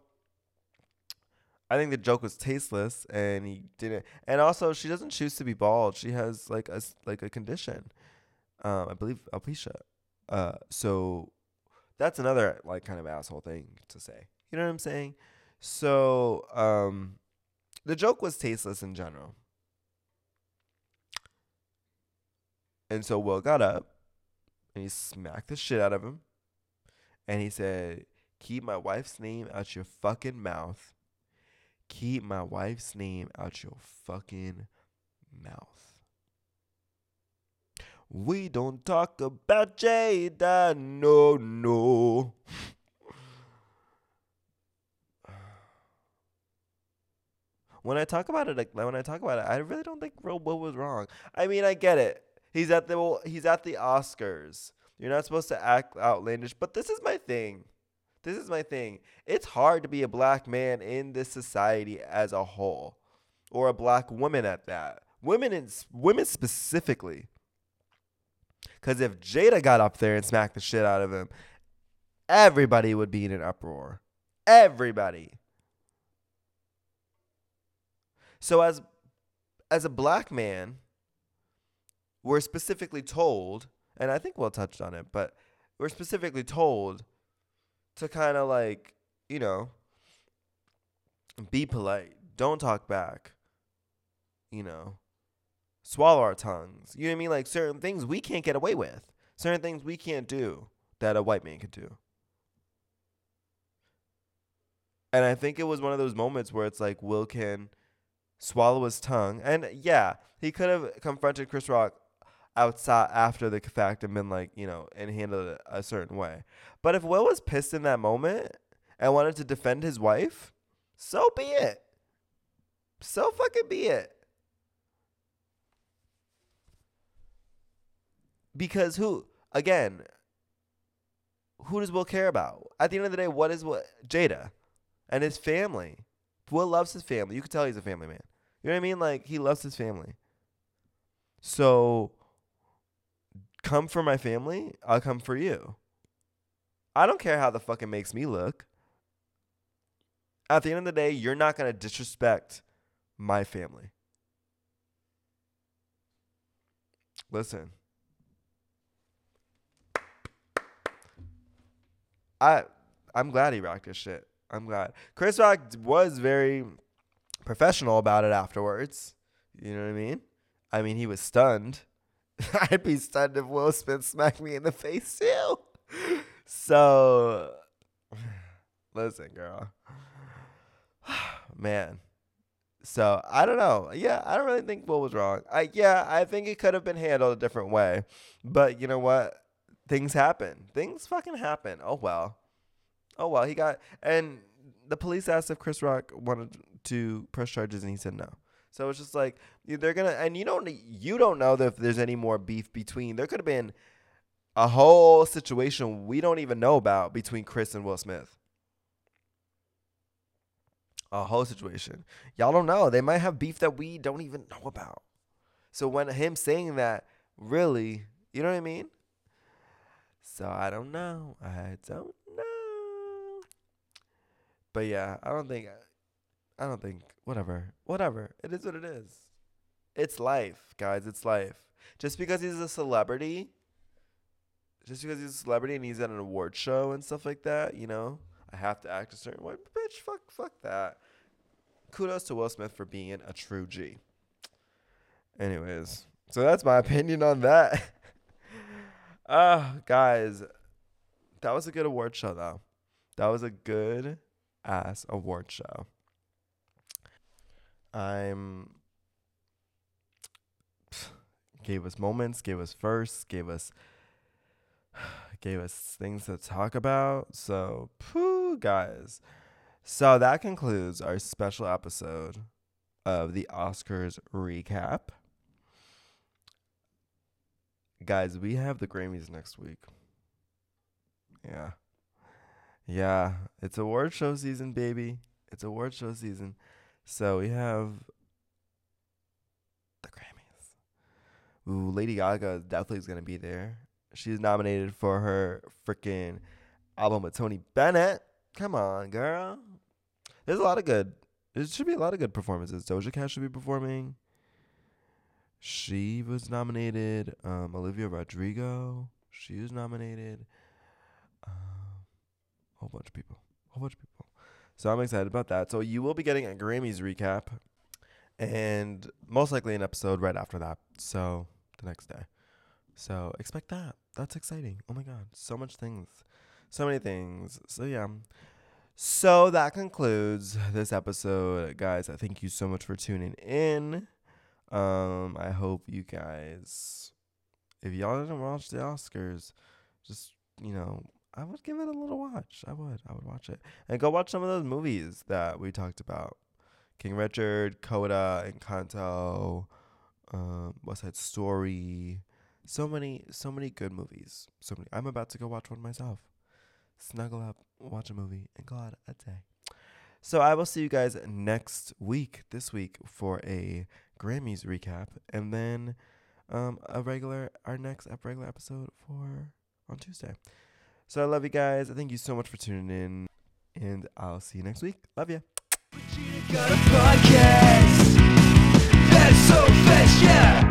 I 1.70 1.78
think 1.78 1.92
the 1.92 1.98
joke 1.98 2.22
was 2.22 2.36
tasteless, 2.36 3.06
and 3.10 3.48
he 3.48 3.64
didn't. 3.78 4.04
And 4.28 4.42
also, 4.42 4.74
she 4.74 4.90
doesn't 4.90 5.12
choose 5.12 5.36
to 5.36 5.46
be 5.46 5.54
bald. 5.54 5.96
She 5.96 6.12
has 6.12 6.50
like 6.50 6.68
a 6.68 6.82
like 7.06 7.22
a 7.22 7.30
condition. 7.30 7.92
Um, 8.64 8.90
I 8.90 8.94
believe 8.94 9.20
alopecia. 9.32 9.76
Uh, 10.30 10.54
so 10.70 11.32
that's 11.98 12.20
another 12.20 12.60
like 12.64 12.86
kind 12.86 13.00
of 13.00 13.08
asshole 13.08 13.42
thing 13.42 13.68
to 13.90 14.00
say. 14.00 14.28
You 14.52 14.58
know 14.58 14.66
what 14.66 14.72
I'm 14.72 14.80
saying? 14.80 15.16
So 15.60 16.46
um, 16.54 17.20
the 17.86 17.96
joke 17.96 18.22
was 18.22 18.38
tasteless 18.38 18.84
in 18.84 18.96
general. 18.96 19.36
And 22.90 23.06
so 23.06 23.20
Will 23.20 23.40
got 23.40 23.62
up 23.62 23.88
and 24.76 24.84
he 24.84 24.90
smacked 24.90 25.48
the 25.48 25.56
shit 25.56 25.80
out 25.80 25.94
of 25.94 26.04
him. 26.04 26.20
And 27.28 27.42
he 27.42 27.50
said, 27.50 28.06
Keep 28.40 28.64
my 28.64 28.78
wife's 28.78 29.20
name 29.20 29.48
out 29.54 29.76
your 29.76 29.86
fucking 29.86 30.42
mouth. 30.42 30.94
Keep 31.88 32.24
my 32.24 32.42
wife's 32.42 32.96
name 32.96 33.30
out 33.38 33.64
your 33.64 33.78
fucking 33.80 34.68
mouth. 35.44 35.91
We 38.13 38.50
don't 38.50 38.86
talk 38.86 39.21
about 39.21 39.78
Jada, 39.78 40.76
no, 40.76 41.38
no. 41.38 42.34
when 47.84 47.97
I 47.97 48.04
talk 48.04 48.28
about 48.28 48.50
it, 48.50 48.58
like 48.58 48.71
when 48.74 48.97
I 48.97 49.02
talk 49.02 49.21
about 49.21 49.39
it, 49.39 49.45
I 49.47 49.60
really 49.60 49.84
don't 49.84 50.02
think 50.02 50.15
Will 50.21 50.41
was 50.41 50.76
wrong. 50.76 51.08
I 51.34 51.47
mean, 51.47 51.63
I 51.63 51.74
get 51.74 51.97
it. 51.97 52.21
He's 52.52 52.69
at 52.69 52.89
the 52.89 53.00
well, 53.00 53.21
he's 53.26 53.45
at 53.45 53.63
the 53.63 53.78
Oscars. 53.80 54.74
You're 55.00 55.10
not 55.10 55.24
supposed 55.24 55.47
to 55.47 55.63
act 55.63 55.95
outlandish, 55.95 56.54
but 56.54 56.74
this 56.74 56.89
is 56.89 57.00
my 57.02 57.15
thing. 57.15 57.63
This 58.24 58.36
is 58.36 58.50
my 58.50 58.62
thing. 58.62 59.00
It's 59.26 59.45
hard 59.45 59.84
to 59.84 59.89
be 59.89 60.04
a 60.04 60.10
black 60.10 60.50
man 60.50 60.82
in 60.82 61.13
this 61.13 61.30
society 61.30 62.02
as 62.02 62.34
a 62.34 62.43
whole, 62.43 62.97
or 63.52 63.69
a 63.69 63.74
black 63.74 64.12
woman 64.12 64.43
at 64.43 64.67
that. 64.67 65.00
Women 65.21 65.54
in 65.54 65.69
women 65.93 66.26
specifically. 66.26 67.30
Because 68.80 69.00
if 69.00 69.19
Jada 69.19 69.62
got 69.62 69.82
up 69.82 69.97
there 69.97 70.15
and 70.15 70.26
smacked 70.26 70.56
the 70.56 70.60
shit 70.60 70.86
out 70.86 71.02
of 71.02 71.13
him, 71.13 71.30
everybody 72.28 72.95
would 72.95 73.12
be 73.12 73.26
in 73.26 73.32
an 73.32 73.41
uproar. 73.41 74.02
Everybody. 74.47 75.34
So 78.39 78.62
as 78.62 78.82
as 79.69 79.86
a 79.86 79.89
black 79.89 80.32
man, 80.32 80.78
we're 82.24 82.41
specifically 82.41 83.02
told, 83.02 83.67
and 83.97 84.12
I 84.12 84.17
think 84.17 84.38
Will 84.38 84.52
touched 84.52 84.82
on 84.82 84.93
it, 84.93 85.08
but 85.12 85.34
we're 85.80 85.89
specifically 85.89 86.43
told 86.43 87.04
to 87.95 88.08
kind 88.08 88.38
of 88.38 88.50
like, 88.50 88.93
you 89.30 89.39
know, 89.39 89.69
be 91.50 91.65
polite. 91.65 92.13
Don't 92.36 92.60
talk 92.60 92.88
back. 92.88 93.34
You 94.52 94.63
know, 94.63 94.97
swallow 95.84 96.22
our 96.22 96.36
tongues. 96.36 96.96
You 96.96 97.06
know 97.06 97.10
what 97.10 97.15
I 97.15 97.20
mean? 97.20 97.30
Like 97.30 97.48
certain 97.48 97.80
things 97.80 98.06
we 98.06 98.22
can't 98.22 98.46
get 98.46 98.56
away 98.56 98.76
with. 98.76 99.12
Certain 99.36 99.62
things 99.62 99.84
we 99.84 99.98
can't 99.98 100.28
do 100.28 100.67
that 101.00 101.15
a 101.15 101.24
white 101.24 101.44
man 101.44 101.60
could 101.60 101.72
do. 101.72 101.98
And 105.13 105.26
I 105.26 105.36
think 105.36 105.60
it 105.60 105.63
was 105.63 105.82
one 105.82 105.91
of 105.91 106.00
those 106.00 106.15
moments 106.15 106.54
where 106.54 106.65
it's 106.65 106.80
like 106.80 107.04
Will 107.04 107.26
can 107.26 107.70
swallow 108.38 108.86
his 108.86 109.00
tongue. 109.00 109.41
And 109.44 109.67
yeah, 109.74 110.13
he 110.39 110.52
could 110.52 110.70
have 110.70 111.02
confronted 111.02 111.50
Chris 111.50 111.67
Rock 111.67 111.96
outside 112.56 113.10
after 113.13 113.50
the 113.50 113.60
fact 113.60 114.04
and 114.04 114.13
been 114.13 114.30
like, 114.30 114.52
you 114.56 114.67
know, 114.67 114.88
and 114.96 115.12
handled 115.12 115.48
it 115.48 115.62
a 115.70 115.84
certain 115.84 116.17
way. 116.17 116.44
But 116.82 116.96
if 116.96 117.04
Will 117.04 117.26
was 117.26 117.41
pissed 117.41 117.74
in 117.74 117.84
that 117.84 118.00
moment 118.00 118.52
and 119.00 119.13
wanted 119.13 119.36
to 119.38 119.44
defend 119.44 119.84
his 119.84 120.00
wife, 120.00 120.52
so 120.96 121.30
be 121.36 121.44
it. 121.44 121.82
So 123.02 123.32
fucking 123.32 123.67
be 123.70 123.88
it. 123.88 124.13
Because 128.56 128.98
who, 128.98 129.26
again, 129.52 130.02
who 131.66 131.80
does 131.80 131.92
Will 131.92 132.06
care 132.06 132.28
about? 132.28 132.68
At 132.80 132.92
the 132.92 132.98
end 132.98 133.06
of 133.06 133.12
the 133.12 133.18
day, 133.18 133.28
what 133.28 133.52
is 133.52 133.64
what 133.64 133.86
Jada 134.08 134.52
and 135.10 135.24
his 135.24 135.38
family? 135.38 136.06
Will 136.50 136.68
loves 136.68 136.94
his 136.94 137.04
family. 137.04 137.36
You 137.36 137.42
can 137.42 137.50
tell 137.50 137.66
he's 137.66 137.78
a 137.78 137.82
family 137.82 138.08
man. 138.08 138.20
You 138.62 138.70
know 138.70 138.74
what 138.74 138.78
I 138.78 138.82
mean? 138.82 139.00
Like 139.00 139.26
he 139.26 139.40
loves 139.40 139.62
his 139.62 139.76
family. 139.76 140.16
So 141.40 142.12
come 143.64 143.88
for 143.88 144.04
my 144.04 144.18
family, 144.18 144.76
I'll 144.86 145.02
come 145.02 145.20
for 145.20 145.36
you. 145.36 145.76
I 146.96 147.06
don't 147.06 147.20
care 147.20 147.40
how 147.40 147.50
the 147.50 147.60
fuck 147.60 147.82
it 147.82 147.88
makes 147.88 148.14
me 148.14 148.26
look. 148.26 148.66
At 150.50 150.64
the 150.64 150.72
end 150.72 150.80
of 150.80 150.86
the 150.86 150.92
day, 150.92 151.12
you're 151.12 151.36
not 151.36 151.56
gonna 151.56 151.72
disrespect 151.72 152.62
my 153.18 153.44
family. 153.44 153.92
Listen. 157.32 157.72
I 162.42 162.64
I'm 163.14 163.30
glad 163.30 163.54
he 163.54 163.62
rocked 163.62 163.86
his 163.86 163.96
shit. 163.96 164.28
I'm 164.50 164.66
glad. 164.66 164.94
Chris 165.16 165.40
Rock 165.40 165.74
was 165.82 166.18
very 166.18 166.66
professional 167.46 167.98
about 168.00 168.26
it 168.26 168.32
afterwards. 168.32 169.14
You 169.62 169.76
know 169.76 169.84
what 169.84 169.90
I 169.90 169.94
mean? 169.94 170.22
I 170.72 170.82
mean, 170.82 170.98
he 170.98 171.06
was 171.06 171.22
stunned. 171.22 171.82
I'd 172.72 172.84
be 172.84 172.98
stunned 172.98 173.38
if 173.38 173.46
Will 173.46 173.72
Smith 173.72 174.04
smacked 174.04 174.42
me 174.42 174.56
in 174.56 174.64
the 174.64 174.72
face 174.72 175.20
too. 175.20 175.60
So, 176.46 177.54
listen, 178.94 179.30
girl. 179.34 179.70
Man. 181.58 182.00
So, 182.84 183.22
I 183.30 183.46
don't 183.46 183.58
know. 183.58 183.92
Yeah, 183.94 184.24
I 184.26 184.36
don't 184.36 184.48
really 184.48 184.62
think 184.62 184.88
Will 184.88 185.02
was 185.02 185.14
wrong. 185.14 185.42
I 185.52 185.70
yeah, 185.72 186.06
I 186.08 186.26
think 186.26 186.48
it 186.48 186.58
could 186.58 186.74
have 186.74 186.84
been 186.84 186.98
handled 186.98 187.38
a 187.38 187.40
different 187.40 187.70
way. 187.70 188.04
But 188.44 188.82
you 188.82 188.88
know 188.88 189.00
what? 189.00 189.41
Things 189.92 190.14
happen. 190.14 190.68
Things 190.74 191.06
fucking 191.06 191.36
happen. 191.36 191.80
Oh 191.84 191.96
well. 191.96 192.38
Oh 193.18 193.28
well, 193.28 193.44
he 193.44 193.54
got 193.54 193.80
and 194.02 194.38
the 194.88 194.96
police 194.96 195.28
asked 195.28 195.52
if 195.52 195.60
Chris 195.60 195.84
Rock 195.84 196.14
wanted 196.16 196.56
to 196.86 197.28
press 197.34 197.50
charges 197.50 197.84
and 197.84 197.92
he 197.92 197.98
said 197.98 198.14
no. 198.14 198.30
So 198.72 198.88
it's 198.88 199.00
just 199.00 199.14
like 199.14 199.36
they're 199.66 199.94
gonna 199.94 200.12
and 200.12 200.38
you 200.38 200.46
don't 200.46 200.66
you 200.66 201.18
don't 201.18 201.38
know 201.38 201.56
if 201.56 201.76
there's 201.76 202.00
any 202.00 202.16
more 202.16 202.38
beef 202.38 202.72
between. 202.72 203.18
There 203.18 203.28
could 203.28 203.42
have 203.42 203.46
been 203.46 203.74
a 204.56 204.70
whole 204.70 205.26
situation 205.26 206.08
we 206.08 206.22
don't 206.22 206.40
even 206.40 206.58
know 206.58 206.78
about 206.78 207.14
between 207.14 207.44
Chris 207.44 207.76
and 207.76 207.84
Will 207.84 207.98
Smith. 207.98 208.38
A 211.12 211.26
whole 211.26 211.44
situation. 211.44 212.06
Y'all 212.38 212.54
don't 212.54 212.66
know. 212.66 212.90
They 212.90 213.02
might 213.02 213.18
have 213.18 213.38
beef 213.38 213.60
that 213.60 213.78
we 213.78 213.98
don't 213.98 214.22
even 214.22 214.46
know 214.50 214.66
about. 214.68 215.04
So 215.74 215.90
when 215.90 216.08
him 216.08 216.38
saying 216.38 216.78
that, 216.78 217.08
really, 217.36 218.04
you 218.32 218.42
know 218.42 218.52
what 218.52 218.56
I 218.56 218.62
mean? 218.62 218.88
So 220.22 220.48
I 220.48 220.70
don't 220.70 220.92
know. 220.92 221.38
I 221.44 221.78
don't 221.86 222.14
know. 222.36 223.42
But 224.74 224.86
yeah, 224.86 225.18
I 225.24 225.32
don't 225.32 225.48
think 225.48 225.68
I 226.58 226.66
don't 226.66 226.82
think 226.82 227.02
whatever. 227.26 227.74
Whatever. 227.86 228.36
It 228.44 228.54
is 228.54 228.66
what 228.66 228.76
it 228.76 228.86
is. 228.86 229.26
It's 229.96 230.20
life, 230.20 230.74
guys. 230.78 231.06
It's 231.06 231.26
life. 231.26 231.56
Just 232.00 232.18
because 232.18 232.42
he's 232.42 232.60
a 232.60 232.70
celebrity, 232.70 233.50
just 234.88 235.02
because 235.02 235.20
he's 235.20 235.32
a 235.32 235.34
celebrity 235.34 235.76
and 235.76 235.84
he's 235.84 236.00
at 236.00 236.10
an 236.10 236.20
award 236.20 236.56
show 236.56 236.92
and 236.92 237.04
stuff 237.04 237.26
like 237.26 237.44
that, 237.44 237.76
you 237.76 237.88
know, 237.88 238.20
I 238.54 238.58
have 238.58 238.82
to 238.82 238.92
act 238.92 239.14
a 239.14 239.18
certain 239.18 239.44
way. 239.44 239.54
Bitch, 239.54 239.96
fuck, 240.06 240.32
fuck 240.32 240.54
that. 240.62 240.98
Kudos 241.92 242.24
to 242.26 242.36
Will 242.36 242.50
Smith 242.50 242.74
for 242.74 242.86
being 242.86 243.20
a 243.28 243.34
true 243.34 243.68
G. 243.68 243.98
Anyways, 245.40 246.06
so 246.30 246.42
that's 246.42 246.64
my 246.64 246.78
opinion 246.78 247.24
on 247.24 247.42
that. 247.42 247.82
uh, 249.32 249.76
guys, 249.86 250.44
that 251.40 251.54
was 251.54 251.66
a 251.66 251.72
good 251.72 251.86
award 251.86 252.16
show, 252.16 252.34
though. 252.34 252.60
That 253.16 253.28
was 253.28 253.44
a 253.44 253.50
good 253.50 254.18
ass 254.66 255.06
award 255.08 255.50
show. 255.50 255.88
I'm 257.94 258.72
gave 261.64 261.86
us 261.86 261.98
moments, 261.98 262.42
gave 262.42 262.60
us 262.60 262.74
firsts, 262.74 263.24
gave 263.24 263.48
us 263.48 263.72
gave 265.42 265.60
us 265.60 265.96
things 265.98 266.26
to 266.26 266.36
talk 266.38 266.76
about. 266.76 267.36
So, 267.36 267.90
poo, 268.00 268.58
guys. 268.58 269.22
So 269.84 270.20
that 270.20 270.42
concludes 270.42 271.00
our 271.02 271.18
special 271.18 271.66
episode 271.66 272.40
of 273.06 273.34
the 273.34 273.48
Oscars 273.52 274.20
recap. 274.34 275.10
Guys, 278.06 278.39
we 278.39 278.56
have 278.56 278.80
the 278.80 278.88
Grammys 278.88 279.30
next 279.30 279.60
week. 279.60 279.78
Yeah. 281.47 281.72
Yeah, 282.88 283.34
it's 283.62 283.78
award 283.78 284.12
show 284.12 284.36
season, 284.36 284.74
baby. 284.74 285.20
It's 285.52 285.64
award 285.64 285.93
show 285.93 286.14
season. 286.14 286.56
So 287.06 287.39
we 287.39 287.49
have 287.49 287.91
the 290.02 290.10
Grammys. 290.10 291.70
Ooh, 291.70 291.91
Lady 291.91 292.16
Gaga 292.16 292.64
definitely 292.68 292.97
is 292.97 293.08
gonna 293.08 293.22
be 293.22 293.38
there. 293.38 293.78
She's 294.14 294.39
nominated 294.39 294.95
for 294.95 295.20
her 295.20 295.64
freaking 295.88 296.39
album 296.97 297.24
with 297.24 297.34
Tony 297.34 297.62
Bennett. 297.76 298.22
Come 298.56 298.76
on, 298.76 299.10
girl. 299.10 299.60
There's 300.45 300.60
a 300.60 300.64
lot 300.64 300.78
of 300.78 300.86
good. 300.86 301.14
There 301.54 301.66
should 301.66 301.88
be 301.88 301.93
a 301.93 301.99
lot 301.99 302.14
of 302.14 302.20
good 302.20 302.34
performances. 302.34 302.84
Doja 302.84 303.12
Cat 303.14 303.30
should 303.30 303.43
be 303.43 303.49
performing. 303.49 304.16
She 305.64 306.24
was 306.24 306.49
nominated. 306.49 307.36
Um, 307.43 307.76
Olivia 307.76 308.07
Rodrigo. 308.07 309.09
She 309.30 309.62
was 309.62 309.72
nominated. 309.72 310.45
Um, 311.47 311.53
a 311.53 312.80
whole 312.80 312.89
bunch 312.91 313.07
of 313.07 313.14
people. 313.14 313.38
A 313.70 313.74
whole 313.74 313.82
bunch 313.82 313.93
of 313.93 313.99
people. 313.99 314.26
So 314.76 314.89
I'm 314.91 314.99
excited 314.99 315.28
about 315.28 315.47
that. 315.49 315.70
So 315.70 315.82
you 315.82 316.01
will 316.01 316.16
be 316.16 316.24
getting 316.24 316.47
a 316.47 316.55
Grammys 316.55 316.99
recap, 316.99 317.49
and 318.39 319.07
most 319.28 319.51
likely 319.51 319.76
an 319.76 319.84
episode 319.84 320.20
right 320.20 320.36
after 320.36 320.57
that. 320.57 320.80
So 320.97 321.45
the 321.80 321.86
next 321.86 322.07
day. 322.07 322.24
So 322.95 323.32
expect 323.39 323.70
that. 323.70 323.95
That's 324.16 324.36
exciting. 324.36 324.82
Oh 324.89 324.95
my 324.95 325.03
god, 325.03 325.28
so 325.32 325.55
much 325.55 325.76
things, 325.76 326.09
so 326.72 326.88
many 326.88 326.97
things. 326.97 327.59
So 327.68 327.84
yeah. 327.84 328.07
So 328.95 329.51
that 329.51 329.76
concludes 329.76 330.57
this 330.74 330.91
episode, 330.91 331.78
guys. 331.78 332.07
Thank 332.07 332.41
you 332.41 332.49
so 332.49 332.68
much 332.68 332.84
for 332.84 332.95
tuning 332.95 333.34
in. 333.34 334.07
Um, 334.72 335.38
I 335.39 335.49
hope 335.49 335.84
you 335.88 336.03
guys, 336.03 337.11
if 337.82 337.93
y'all 337.93 338.22
didn't 338.22 338.39
watch 338.39 338.69
the 338.69 338.78
Oscars, 338.78 339.51
just 340.05 340.32
you 340.61 340.74
know, 340.74 341.03
I 341.36 341.43
would 341.43 341.63
give 341.63 341.78
it 341.80 341.88
a 341.88 341.91
little 341.91 342.19
watch. 342.19 342.63
I 342.67 342.74
would, 342.74 343.01
I 343.07 343.13
would 343.13 343.26
watch 343.26 343.49
it, 343.49 343.59
and 343.89 343.99
go 343.99 344.09
watch 344.09 344.30
some 344.30 344.43
of 344.43 344.49
those 344.49 344.63
movies 344.63 345.24
that 345.28 345.59
we 345.59 345.72
talked 345.72 345.99
about: 345.99 346.38
King 346.99 347.15
Richard, 347.15 347.82
Coda, 347.82 348.49
Encanto, 348.49 349.65
um, 350.34 350.76
West 350.84 351.01
Side 351.01 351.15
Story. 351.15 352.22
So 352.65 352.88
many, 352.88 353.26
so 353.32 353.51
many 353.51 353.69
good 353.69 353.91
movies. 353.91 354.47
So 354.61 354.76
many. 354.78 354.88
I'm 354.93 355.07
about 355.07 355.30
to 355.30 355.38
go 355.38 355.47
watch 355.47 355.69
one 355.69 355.82
myself. 355.82 356.19
Snuggle 356.97 357.41
up, 357.41 357.57
watch 357.80 358.09
a 358.09 358.13
movie, 358.13 358.47
and 358.55 358.65
go 358.65 358.76
out 358.76 358.93
a 359.07 359.13
day. 359.13 359.39
So 360.22 360.39
I 360.39 360.53
will 360.53 360.67
see 360.67 360.82
you 360.84 360.89
guys 360.89 361.17
next 361.28 361.93
week, 361.99 362.43
this 362.51 362.72
week, 362.72 362.97
for 363.05 363.41
a 363.43 363.88
Grammys 364.22 364.65
recap, 364.65 365.07
and 365.30 365.51
then 365.51 365.95
um, 366.51 366.78
a 366.88 367.01
regular, 367.01 367.51
our 367.65 367.78
next 367.78 368.07
regular 368.24 368.47
episode 368.47 368.89
for 369.07 369.51
on 369.89 369.97
Tuesday. 369.97 370.34
So 371.07 371.22
I 371.22 371.26
love 371.26 371.43
you 371.43 371.49
guys. 371.49 371.89
I 371.89 371.95
thank 371.95 372.11
you 372.11 372.17
so 372.17 372.36
much 372.36 372.47
for 372.47 372.57
tuning 372.57 372.89
in, 372.89 373.28
and 373.76 374.07
I'll 374.15 374.39
see 374.39 374.59
you 374.59 374.63
next 374.63 374.84
week. 374.84 374.97
Love 375.17 375.30
you. 375.32 375.41
Got 376.51 376.69
a 376.69 376.76
podcast. 376.76 378.15
That's 379.09 379.38
so 379.47 379.65
fresh, 379.65 380.22
yeah. 380.22 380.70